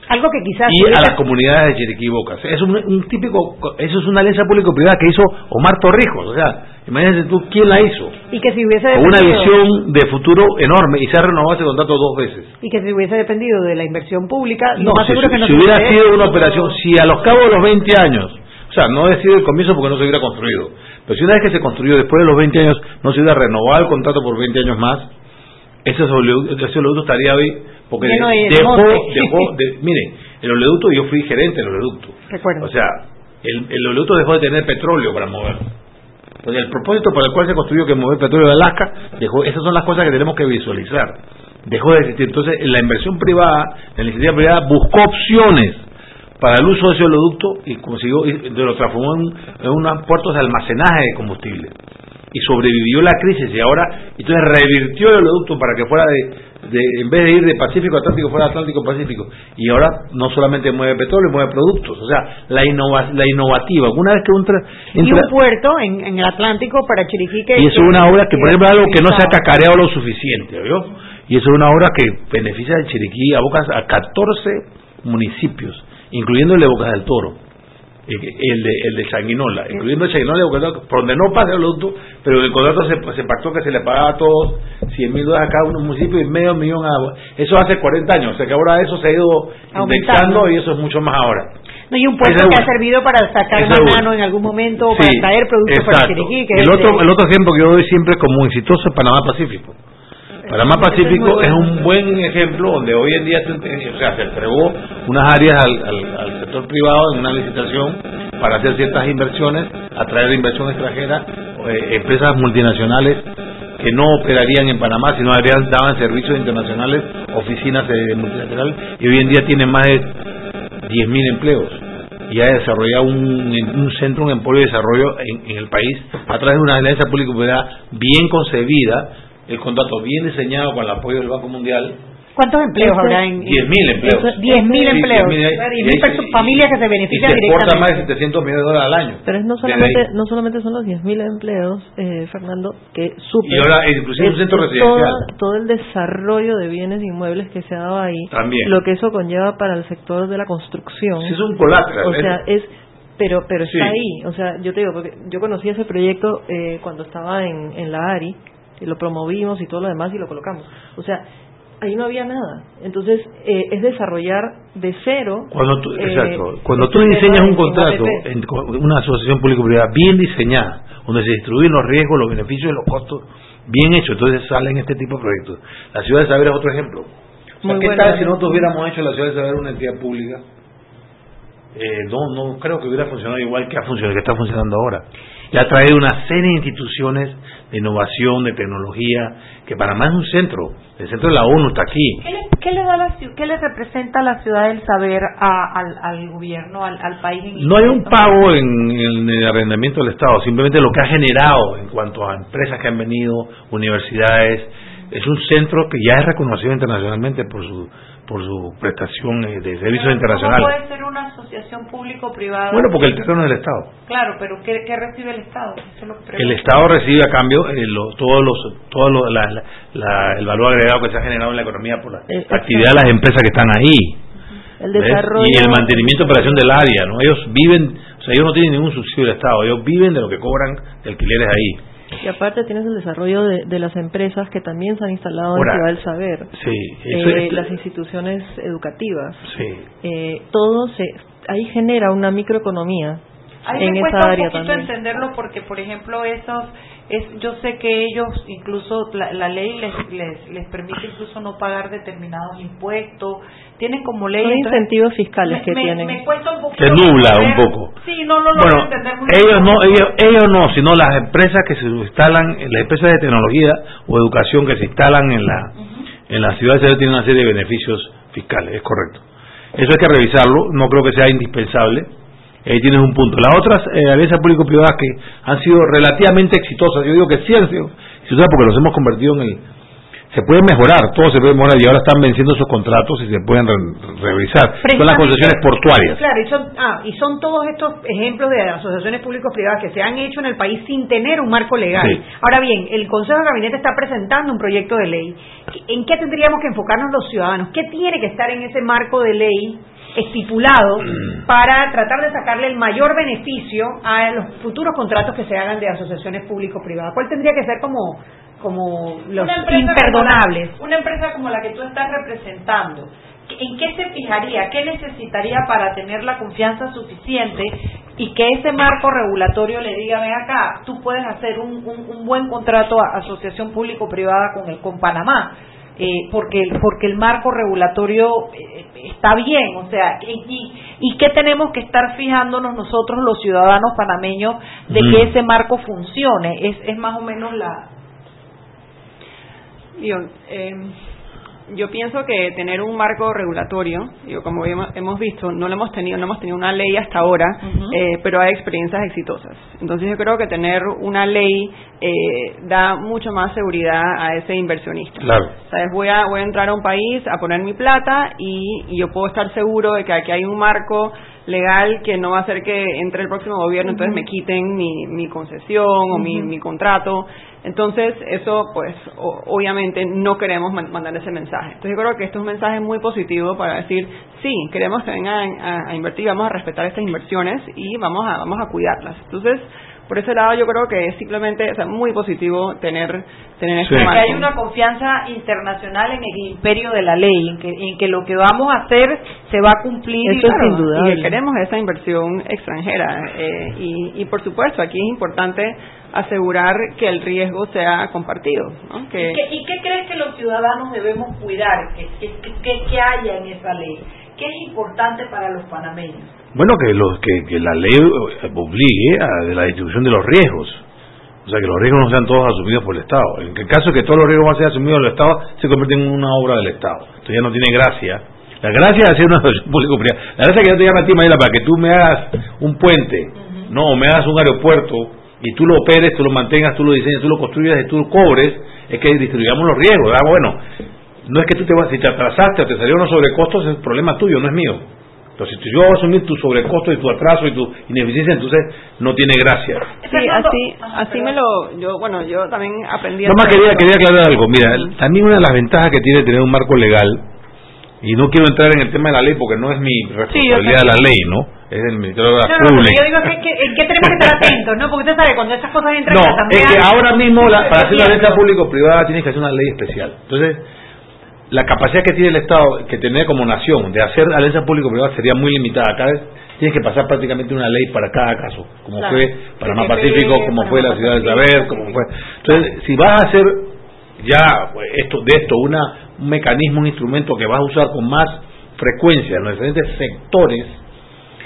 [0.09, 2.39] Algo que quizás y a las comunidades de Chiriquí y Bocas.
[2.45, 6.27] Es un, un típico, eso es una alianza público-privada que hizo Omar Torrijos.
[6.29, 8.09] O sea, imagínate tú quién la hizo.
[8.31, 11.65] y que si hubiese Con una visión de futuro enorme y se ha renovado ese
[11.65, 12.45] contrato dos veces.
[12.63, 15.39] y que si hubiese dependido de la inversión pública, No, más si, seguro es que
[15.41, 18.39] no si se hubiera sido una operación, si a los cabos de los 20 años,
[18.69, 20.71] o sea, no ha sido el comienzo porque no se hubiera construido,
[21.05, 23.35] pero si una vez que se construyó después de los 20 años, no se hubiera
[23.39, 25.01] renovado el contrato por 20 años más,
[25.85, 31.69] ese oleoducto estaría hoy, porque dejó, dejó, de, mire, el oleoducto, yo fui gerente del
[31.69, 32.67] oleoducto, Recuerdo.
[32.67, 32.85] o sea,
[33.43, 35.57] el, el oleoducto dejó de tener petróleo para mover.
[36.39, 39.63] Entonces, el propósito por el cual se construyó que mover petróleo de Alaska, dejó, esas
[39.63, 41.09] son las cosas que tenemos que visualizar.
[41.65, 42.29] Dejó de existir.
[42.29, 43.65] Entonces, la inversión privada,
[43.97, 45.75] la iniciativa privada buscó opciones
[46.41, 49.23] para el uso de ese oleoducto y consiguió, y lo transformó en,
[49.65, 51.69] en unos puertos de almacenaje de combustible.
[52.33, 53.83] Y sobrevivió la crisis y ahora,
[54.17, 57.97] entonces revirtió el oleoducto para que fuera de, de en vez de ir de Pacífico
[57.97, 59.29] a Atlántico, fuera Atlántico a Pacífico.
[59.57, 61.99] Y ahora no solamente mueve petróleo, mueve productos.
[62.01, 63.89] O sea, la, innova, la innovativa.
[63.91, 64.65] Una vez que un tra-
[64.95, 68.07] y entra- un puerto en, en el Atlántico para Chiriquí que y eso es una
[68.07, 70.85] obra que, por ejemplo, algo que no se ha cacareado lo suficiente, ¿oyó?
[71.29, 74.51] Y eso es una obra que beneficia al Chiriquí a Bocas a 14
[75.05, 77.35] municipios, incluyendo el de Bocas del Toro,
[78.09, 81.93] el de, el de Sanguinola, incluyendo el Toro, por donde no pasa el otro,
[82.23, 84.55] pero en el contrato se, se pactó que se le pagaba a todos
[84.95, 86.91] 100 mil dólares a cada uno municipio y medio millón a...
[87.37, 89.85] Eso hace 40 años, o sea que ahora eso se ha ido Aumentando.
[89.85, 91.53] indexando y eso es mucho más ahora.
[91.91, 93.91] No, y un puerto Esa que ha servido para sacar Esa una.
[93.91, 96.15] banano en algún momento, para Sí, traer productos para exacto.
[96.15, 96.47] Chiriquí.
[96.47, 99.23] Que el, otro, de- el otro ejemplo que yo doy siempre como exitoso es Panamá
[99.27, 99.73] Pacífico.
[100.49, 104.73] Panamá Pacífico es un buen ejemplo donde hoy en día se entregó
[105.09, 107.97] unas áreas al, sector privado en una licitación
[108.41, 109.65] para hacer ciertas inversiones,
[109.97, 111.25] atraer inversión extranjera,
[111.69, 113.17] eh, empresas multinacionales
[113.83, 117.03] que no operarían en Panamá, sino harían- daban servicios internacionales,
[117.35, 120.01] oficinas eh, multinacionales, y hoy en día tienen más de
[120.89, 121.69] 10.000 empleos.
[122.29, 126.57] y haya desarrollado un, centro, un emporio de desarrollo en, en el país a través
[126.57, 129.09] de una alianza público-privada bien concebida,
[129.49, 131.95] el contrato bien diseñado con el apoyo del Banco Mundial
[132.37, 133.41] ¿Cuántos empleos Eso- habrá en...?
[133.41, 134.23] 10.000 empleos.
[134.23, 135.25] Eso, 10.000 Sí, empleos.
[135.27, 137.37] 10.000 hay- Claro, y y mil hay- perso- y- familias que se y benefician se
[137.39, 138.13] exporta más de directamente.
[138.13, 139.15] 700 millones de dólares al año.
[139.25, 143.49] Pero es no solamente, no solamente son los 10.000 empleos, eh, Fernando, que supe.
[143.49, 145.01] Y ahora, inclusive un centro es residencial.
[145.01, 148.21] toda- todo el desarrollo de bienes inmuebles que se ha dado ahí.
[148.31, 148.69] También.
[148.69, 151.23] Lo que eso conlleva para el sector de la construcción.
[151.23, 152.63] Sí, es un colateral, O sea, es.
[153.17, 153.83] Pero, pero está Sí.
[153.83, 154.27] ahí.
[154.27, 157.91] O sea, yo te digo, porque yo conocí ese proyecto eh, cuando estaba en, en
[157.91, 158.37] la ARI,
[158.81, 160.65] y lo promovimos y todo lo demás y lo colocamos.
[160.97, 161.25] O sea,
[161.81, 162.65] ahí no había nada.
[162.83, 164.43] Entonces, eh, es desarrollar
[164.75, 165.47] de cero.
[165.51, 168.45] Cuando tú, eh, exacto, cuando tú diseñas un contrato, en,
[168.83, 173.23] una asociación público-privada bien diseñada, donde se distribuyen los riesgos, los beneficios y los costos,
[173.69, 175.59] bien hecho, entonces salen este tipo de proyectos.
[175.93, 177.01] La ciudad de Saber es otro ejemplo.
[177.01, 178.27] O sea, Muy ¿Qué buena, tal si ¿no?
[178.31, 180.41] nosotros hubiéramos hecho la ciudad de Saber una entidad pública?
[181.79, 185.05] Eh, no, no creo que hubiera funcionado igual que ha funcionado, que está funcionando ahora.
[185.53, 187.31] Ya ha traído una serie de instituciones
[187.71, 189.35] de innovación, de tecnología,
[189.67, 192.19] que Panamá es un centro, el centro de la ONU está aquí.
[192.23, 195.97] ¿Qué le, qué le da la, qué le representa la ciudad del saber a- al,
[196.03, 197.43] al gobierno, al, al país?
[197.45, 201.07] En No hay un pago en, en el arrendamiento del Estado, simplemente lo que ha
[201.07, 204.63] generado en cuanto a empresas que han venido, universidades,
[205.11, 207.89] es un centro que ya es reconocido internacionalmente por su
[208.27, 210.67] por su prestación eh, de servicios ¿Cómo internacionales.
[210.67, 212.73] puede ser una asociación público-privada?
[212.73, 213.93] Bueno, porque el terreno es del Estado.
[214.07, 215.75] Claro, pero ¿qué, qué recibe el Estado?
[215.77, 216.51] Eso es lo que El.
[216.53, 218.59] Estado recibe a cambio eh, lo- todos los
[218.91, 219.63] todos los- la- la-
[219.95, 222.91] la- el valor agregado que se ha generado en la economía por la Eh, actividad
[222.91, 223.97] de las empresas que están ahí.
[224.81, 225.03] El ¿ves?
[225.05, 225.45] desarrollo.
[225.47, 227.17] Y el mantenimiento y operación del área, ¿no?
[227.23, 230.29] Ellos viven, o sea, ellos no tienen ningún subsidio del Estado, ellos viven de lo
[230.29, 231.96] que cobran de alquileres ahí.
[232.23, 235.73] Y aparte tienes el desarrollo de, de las empresas que también se han instalado Ahora,
[235.73, 236.47] en Ciudad del Saber.
[236.65, 239.37] Sí, eso Eh, es- las instituciones educativas.
[239.57, 239.75] sí.
[240.05, 241.05] Eh, todo se
[241.49, 243.19] ahí genera una microeconomía
[243.67, 244.81] Ahí en me esa cuesta un área poquito también.
[244.81, 246.65] entenderlo porque, por ejemplo, esos,
[247.09, 251.59] es, yo sé que ellos, incluso la, la ley les, les, les permite incluso no
[251.59, 253.39] pagar determinados impuestos,
[253.79, 254.43] tienen como ley...
[254.45, 256.07] Son entonces, incentivos fiscales me, que me- tienen.
[256.07, 256.85] me cuesta un poquito...
[256.85, 257.93] Se nubla un poco.
[258.05, 259.65] Sí, no lo logro Bueno, entender muy ellos bien.
[259.65, 263.73] no, ellos, ellos no, sino las empresas que se instalan, las empresas de tecnología
[264.07, 265.73] o educación que se instalan en la
[266.29, 269.21] en la ciudad de Sevilla tienen una serie de beneficios fiscales, es correcto.
[269.75, 272.05] Eso hay que revisarlo, no creo que sea indispensable.
[272.67, 273.37] Ahí tienes un punto.
[273.39, 275.07] Las otras eh, alianzas público-privadas que
[275.45, 277.91] han sido relativamente exitosas, yo digo que sí han sido
[278.23, 279.59] exitosas porque los hemos convertido en el...
[280.35, 283.41] Se puede mejorar, todo se puede mejorar y ahora están venciendo esos contratos y se
[283.47, 284.75] pueden re- revisar.
[284.85, 286.19] Son las concesiones portuarias.
[286.19, 290.19] Claro, y son, ah, y son todos estos ejemplos de asociaciones públicos-privadas que se han
[290.19, 292.05] hecho en el país sin tener un marco legal.
[292.07, 292.21] Sí.
[292.43, 295.35] Ahora bien, el Consejo de Gabinete está presentando un proyecto de ley.
[295.89, 297.69] ¿En qué tendríamos que enfocarnos los ciudadanos?
[297.73, 299.79] ¿Qué tiene que estar en ese marco de ley
[300.17, 301.47] estipulado Mm.
[301.47, 305.89] para tratar de sacarle el mayor beneficio a los futuros contratos que se hagan de
[305.89, 307.13] asociaciones público-privadas?
[307.15, 308.19] ¿Cuál tendría que ser como,
[308.63, 310.71] como los Una imperdonables?
[310.71, 313.09] como la- una empresa como la que tú estás representando,
[313.49, 314.71] ¿en qué se fijaría?
[314.71, 317.63] ¿Qué necesitaría para tener la confianza suficiente
[318.17, 322.27] y que ese marco regulatorio le diga, ven acá, tú puedes hacer un, un- un
[322.27, 325.53] buen contrato a asociación público-privada con, el- con Panamá?
[325.99, 328.85] Eh, porque porque el marco regulatorio eh,
[329.15, 333.93] está bien, o sea, y, y, y qué tenemos que estar fijándonos nosotros los ciudadanos
[333.97, 334.57] panameños
[334.89, 335.11] de Mm.
[335.11, 337.89] que ese marco funcione, es, es más o menos la,
[339.99, 340.19] Digo,
[340.51, 340.75] eh,
[341.75, 345.91] yo pienso que tener un marco regulatorio, digo, como hemos hemos visto, no lo hemos
[345.93, 347.47] tenido, no hemos tenido una ley hasta ahora,
[347.93, 349.57] eh, pero hay experiencias exitosas.
[349.81, 355.19] Entonces yo creo que tener una ley eh, da mucho más seguridad a ese inversionista.
[355.21, 355.47] Claro.
[355.71, 355.87] ¿Sabes?
[355.93, 359.11] Voy a, voy a entrar a un país a poner mi plata y, y yo
[359.11, 361.13] puedo estar seguro de que aquí hay un marco
[361.47, 365.07] legal que no va a hacer que entre el próximo gobierno entonces me quiten mi,
[365.07, 367.27] mi concesión o mi, mi contrato.
[367.65, 371.73] Entonces, eso, pues, o- obviamente no queremos man- mandar ese mensaje.
[371.75, 374.09] Entonces, yo creo que esto es un mensaje muy positivo para decir,
[374.43, 378.39] sí, queremos que vengan a, a invertir, vamos a respetar estas inversiones y vamos a,
[378.39, 379.17] vamos a cuidarlas.
[379.25, 379.61] Entonces,
[380.09, 383.25] por ese lado, yo creo que es simplemente, o sea, muy positivo tener,
[383.59, 384.21] tener este que marco.
[384.21, 388.25] hay una confianza internacional en el imperio de la ley, en que, en que lo
[388.25, 389.19] que vamos a hacer
[389.51, 390.21] se va a cumplir.
[390.33, 391.09] y Eso claro.
[391.09, 393.21] Y que queremos esa inversión extranjera.
[393.37, 395.63] eh, y, y, por supuesto, aquí es importante
[396.13, 398.65] asegurar que el riesgo sea compartido.
[398.91, 399.09] ¿no?
[399.09, 401.79] Que, ¿Y qué, y qué crees que los ciudadanos debemos cuidar?
[401.97, 402.31] ¿Qué, qué,
[402.63, 403.99] qué- qué haya en esa ley?
[404.37, 406.23] ¿Qué es importante para los panameños?
[406.57, 410.25] Bueno, que, los, que, que la ley eh, obligue a de la distribución de los
[410.25, 410.75] riesgos.
[411.45, 413.41] O sea, que los riesgos no sean todos asumidos por el Estado.
[413.41, 415.41] En el caso de que todos los riesgos van a ser asumidos por el Estado,
[415.61, 417.05] se convierte en una obra del Estado.
[417.13, 418.23] Entonces ya no tiene gracia
[418.63, 421.13] La gracia de hacer una asociación público-privada, la gracia que yo te llame a ti,
[421.13, 422.19] Mayela, para que tú me hagas
[422.61, 423.19] un puente,
[423.69, 424.97] no, o me hagas un aeropuerto,
[425.43, 427.99] y tú lo operes, tú lo mantengas, tú lo diseñes, tú lo construyas y tú
[427.99, 428.49] lo cobres,
[428.89, 430.09] es que distribuyamos los riesgos.
[430.17, 430.57] Ah, bueno,
[431.29, 433.77] no es que tú te vas, si te atrasaste o te salieron unos sobrecostos, es
[433.85, 434.97] problema tuyo, no es mío.
[435.37, 438.59] Entonces, si yo voy a asumir tu sobrecosto y tu atraso y tu ineficiencia, entonces
[439.01, 439.81] no tiene gracia.
[440.11, 443.27] Sí, así, así me lo, yo, bueno, yo también aprendí.
[443.27, 444.49] a No más quería, quería aclarar algo.
[444.49, 447.21] Mira, también una de las ventajas que tiene tener un marco legal,
[448.01, 450.79] y no quiero entrar en el tema de la ley porque no es mi responsabilidad
[450.79, 450.87] sé.
[450.87, 451.49] la ley, ¿no?
[451.69, 454.15] Es del Ministerio de la No, no, yo digo que, que, en qué tenemos que
[454.21, 454.89] estar atentos, ¿no?
[454.91, 456.63] Porque usted sabe, cuando esas cosas entran en la No, asamblea...
[456.63, 459.51] es que ahora mismo la- para hacer una Sí, alianza público-privada tienes que hacer una
[459.53, 460.13] ley especial.
[460.23, 460.57] Entonces,
[461.51, 465.35] la capacidad que tiene el Estado, que tiene como nación, de hacer alianza público-privada sería
[465.35, 465.97] muy limitada.
[465.97, 466.23] Cada vez
[466.59, 469.17] tienes que pasar prácticamente una ley para cada caso, como Claro.
[469.17, 472.03] fue Panamá PPP, Pacífico, como Panamá fue la Ciudad Pacífico, Saber, como fue.
[472.39, 473.45] Entonces, si vas a hacer
[474.25, 475.81] ya pues, esto de esto una
[476.19, 478.27] un mecanismo, un instrumento que vas a usar con más
[478.77, 480.67] frecuencia en los diferentes sectores,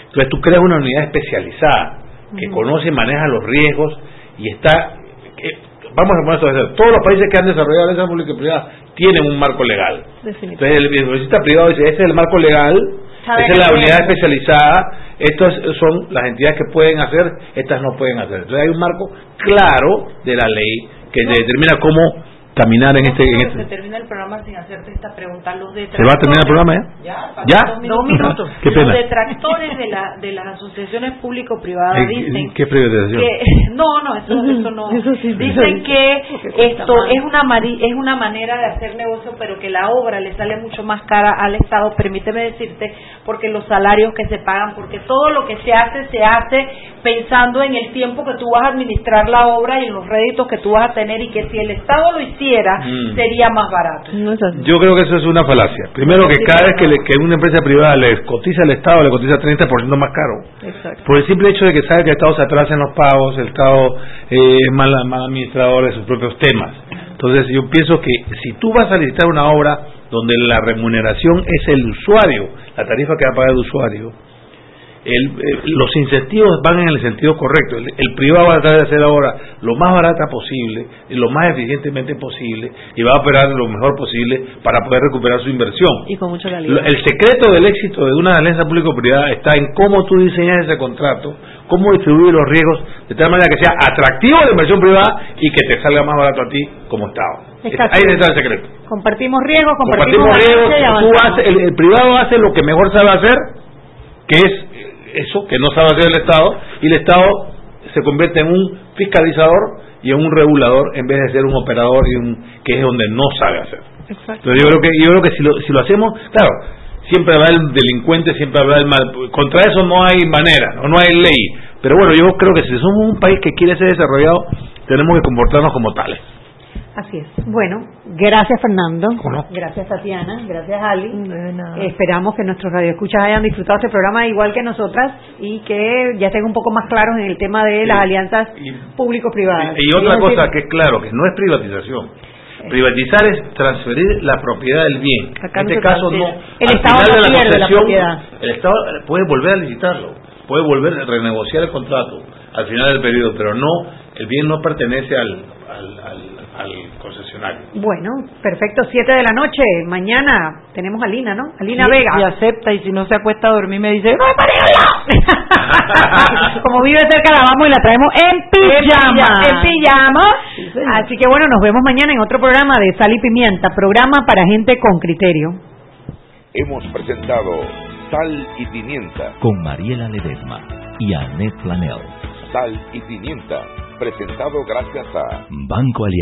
[0.07, 1.99] entonces tú creas una unidad especializada
[2.39, 3.99] que conoce y maneja los riesgos
[4.39, 5.00] y está
[5.95, 6.73] vamos a poner cero.
[6.77, 10.05] todos los países que han desarrollado la alianza pública y privada tienen un marco legal.
[10.25, 12.77] Entonces el inversionista privado dice este es el marco legal
[13.21, 18.19] esa es la unidad especializada estas son las entidades que pueden hacer estas no pueden
[18.19, 22.25] hacer entonces hay un marco claro de la ley que determina cómo
[22.63, 25.55] caminar en este, en Se este termina el programa sin hacerte esta pregunta.
[25.57, 27.33] Los ¿Se va a terminar el programa ya?
[27.47, 28.51] Ya, Dos minutos.
[28.63, 28.87] Qué pena.
[28.93, 33.21] Los detractores de, la, de las asociaciones público-privadas dicen ¿Qué privatización?
[33.21, 33.41] que
[33.73, 34.91] no no eso, eso no
[35.23, 36.23] sí, dicen que
[36.57, 40.35] esto es una mari- es una manera de hacer negocio pero que la obra le
[40.37, 42.95] sale mucho más cara al estado permíteme decirte
[43.25, 46.69] porque los salarios que se pagan porque todo lo que se hace se hace
[47.03, 50.47] pensando en el tiempo que tú vas a administrar la obra y en los réditos
[50.49, 52.50] que tú vas a tener y que si el estado lo hiciera
[52.85, 53.15] Mm.
[53.15, 54.11] sería más barato
[54.65, 55.85] Yo creo que eso es una falacia.
[55.93, 59.11] Primero que cada vez que, le- que una empresa privada le cotiza al Estado, le
[59.11, 60.71] cotiza 30% más caro.
[60.75, 61.03] Exacto.
[61.07, 63.39] Por el simple hecho de que sabe que el Estado se atrasa en los pagos,
[63.39, 63.97] el Estado
[64.31, 66.73] eh, es mal, mal administrador de sus propios temas.
[67.13, 69.79] Entonces yo pienso que si tú vas a licitar una obra
[70.11, 74.13] donde la remuneración es el usuario, la tarifa que va a pagar el usuario,
[75.05, 77.77] el- eh, los incentivos van en el sentido correcto.
[77.79, 81.31] El, el privado va a tratar de hacer ahora lo más barata posible y lo
[81.31, 85.89] más eficientemente posible y va a operar lo mejor posible para poder recuperar su inversión.
[86.09, 86.85] Y con mucha calidad.
[86.87, 91.35] El secreto del éxito de una alianza público-privada está en cómo tú diseñas ese contrato,
[91.69, 95.67] cómo distribuyes los riesgos de tal manera que sea atractivo la inversión privada y que
[95.67, 97.49] te salga más barato a ti como Estado.
[97.65, 97.97] Exacto.
[97.97, 98.69] Ahí está el secreto.
[98.89, 103.11] Compartimos riesgos, compartimos, Compartimos riesgos, tú haces- el, el privado hace lo que mejor sabe
[103.11, 103.35] hacer,
[104.27, 104.65] que es
[105.15, 107.27] eso que no sabe hacer el Estado, y el Estado
[107.95, 112.03] se convierte en un fiscalizador y en un regulador en vez de ser un operador
[112.11, 113.81] y un que es donde no sabe hacer.
[114.09, 116.51] Entonces yo creo que yo creo que si lo, si lo hacemos, claro,
[117.11, 119.31] siempre habrá el delincuente, siempre habrá el mal.
[119.31, 121.47] Contra eso no hay manera, no, no hay ley.
[121.83, 124.47] Pero bueno, yo creo que si somos un país que quiere ser desarrollado,
[124.87, 126.19] tenemos que comportarnos como tales.
[127.01, 127.27] Así es.
[127.47, 127.77] Bueno,
[128.07, 129.09] gracias Fernando.
[129.51, 130.43] Gracias Tatiana.
[130.47, 131.11] Gracias Ali.
[131.87, 136.45] Esperamos que nuestros radioescuchas hayan disfrutado este programa igual que nosotras y que ya estén
[136.45, 138.49] un poco más claros en el tema de las alianzas
[138.97, 139.75] público-privadas.
[139.79, 142.09] Y otra decir, cosa que es claro, que no es privatización.
[142.69, 145.33] Privatizar es transferir la propiedad del bien.
[145.43, 146.27] Acá en este caso no.
[146.59, 148.19] El Al Estado final no de la pierde la concesión, propiedad.
[148.43, 148.75] El Estado
[149.07, 150.15] puede volver a licitarlo,
[150.47, 152.23] puede volver a renegociar el contrato
[152.53, 153.69] al final del periodo, pero no,
[154.17, 156.30] el bien no pertenece al, al, al-
[156.61, 157.61] al concesionario.
[157.75, 158.11] Bueno,
[158.43, 159.63] perfecto, siete de la noche.
[159.87, 161.45] Mañana tenemos a Lina, ¿no?
[161.59, 162.13] A Lina Vega.
[162.19, 164.35] y acepta y si no se acuesta a dormir me dice ¡No me
[166.63, 169.27] Como vive cerca, la vamos y la traemos en pijama.
[169.49, 170.21] En pijama.
[170.99, 174.45] Así que bueno, nos vemos mañana en otro programa de Sal y Pimienta, programa para
[174.47, 175.55] gente con criterio.
[176.55, 177.61] Hemos presentado
[178.11, 179.33] Sal y Pimienta.
[179.41, 180.61] con Mariela Ledesma
[180.99, 181.99] y Annette Planel.
[182.53, 183.63] Sal y Pimienta.
[183.99, 186.19] Presentado gracias a Banco Alianza.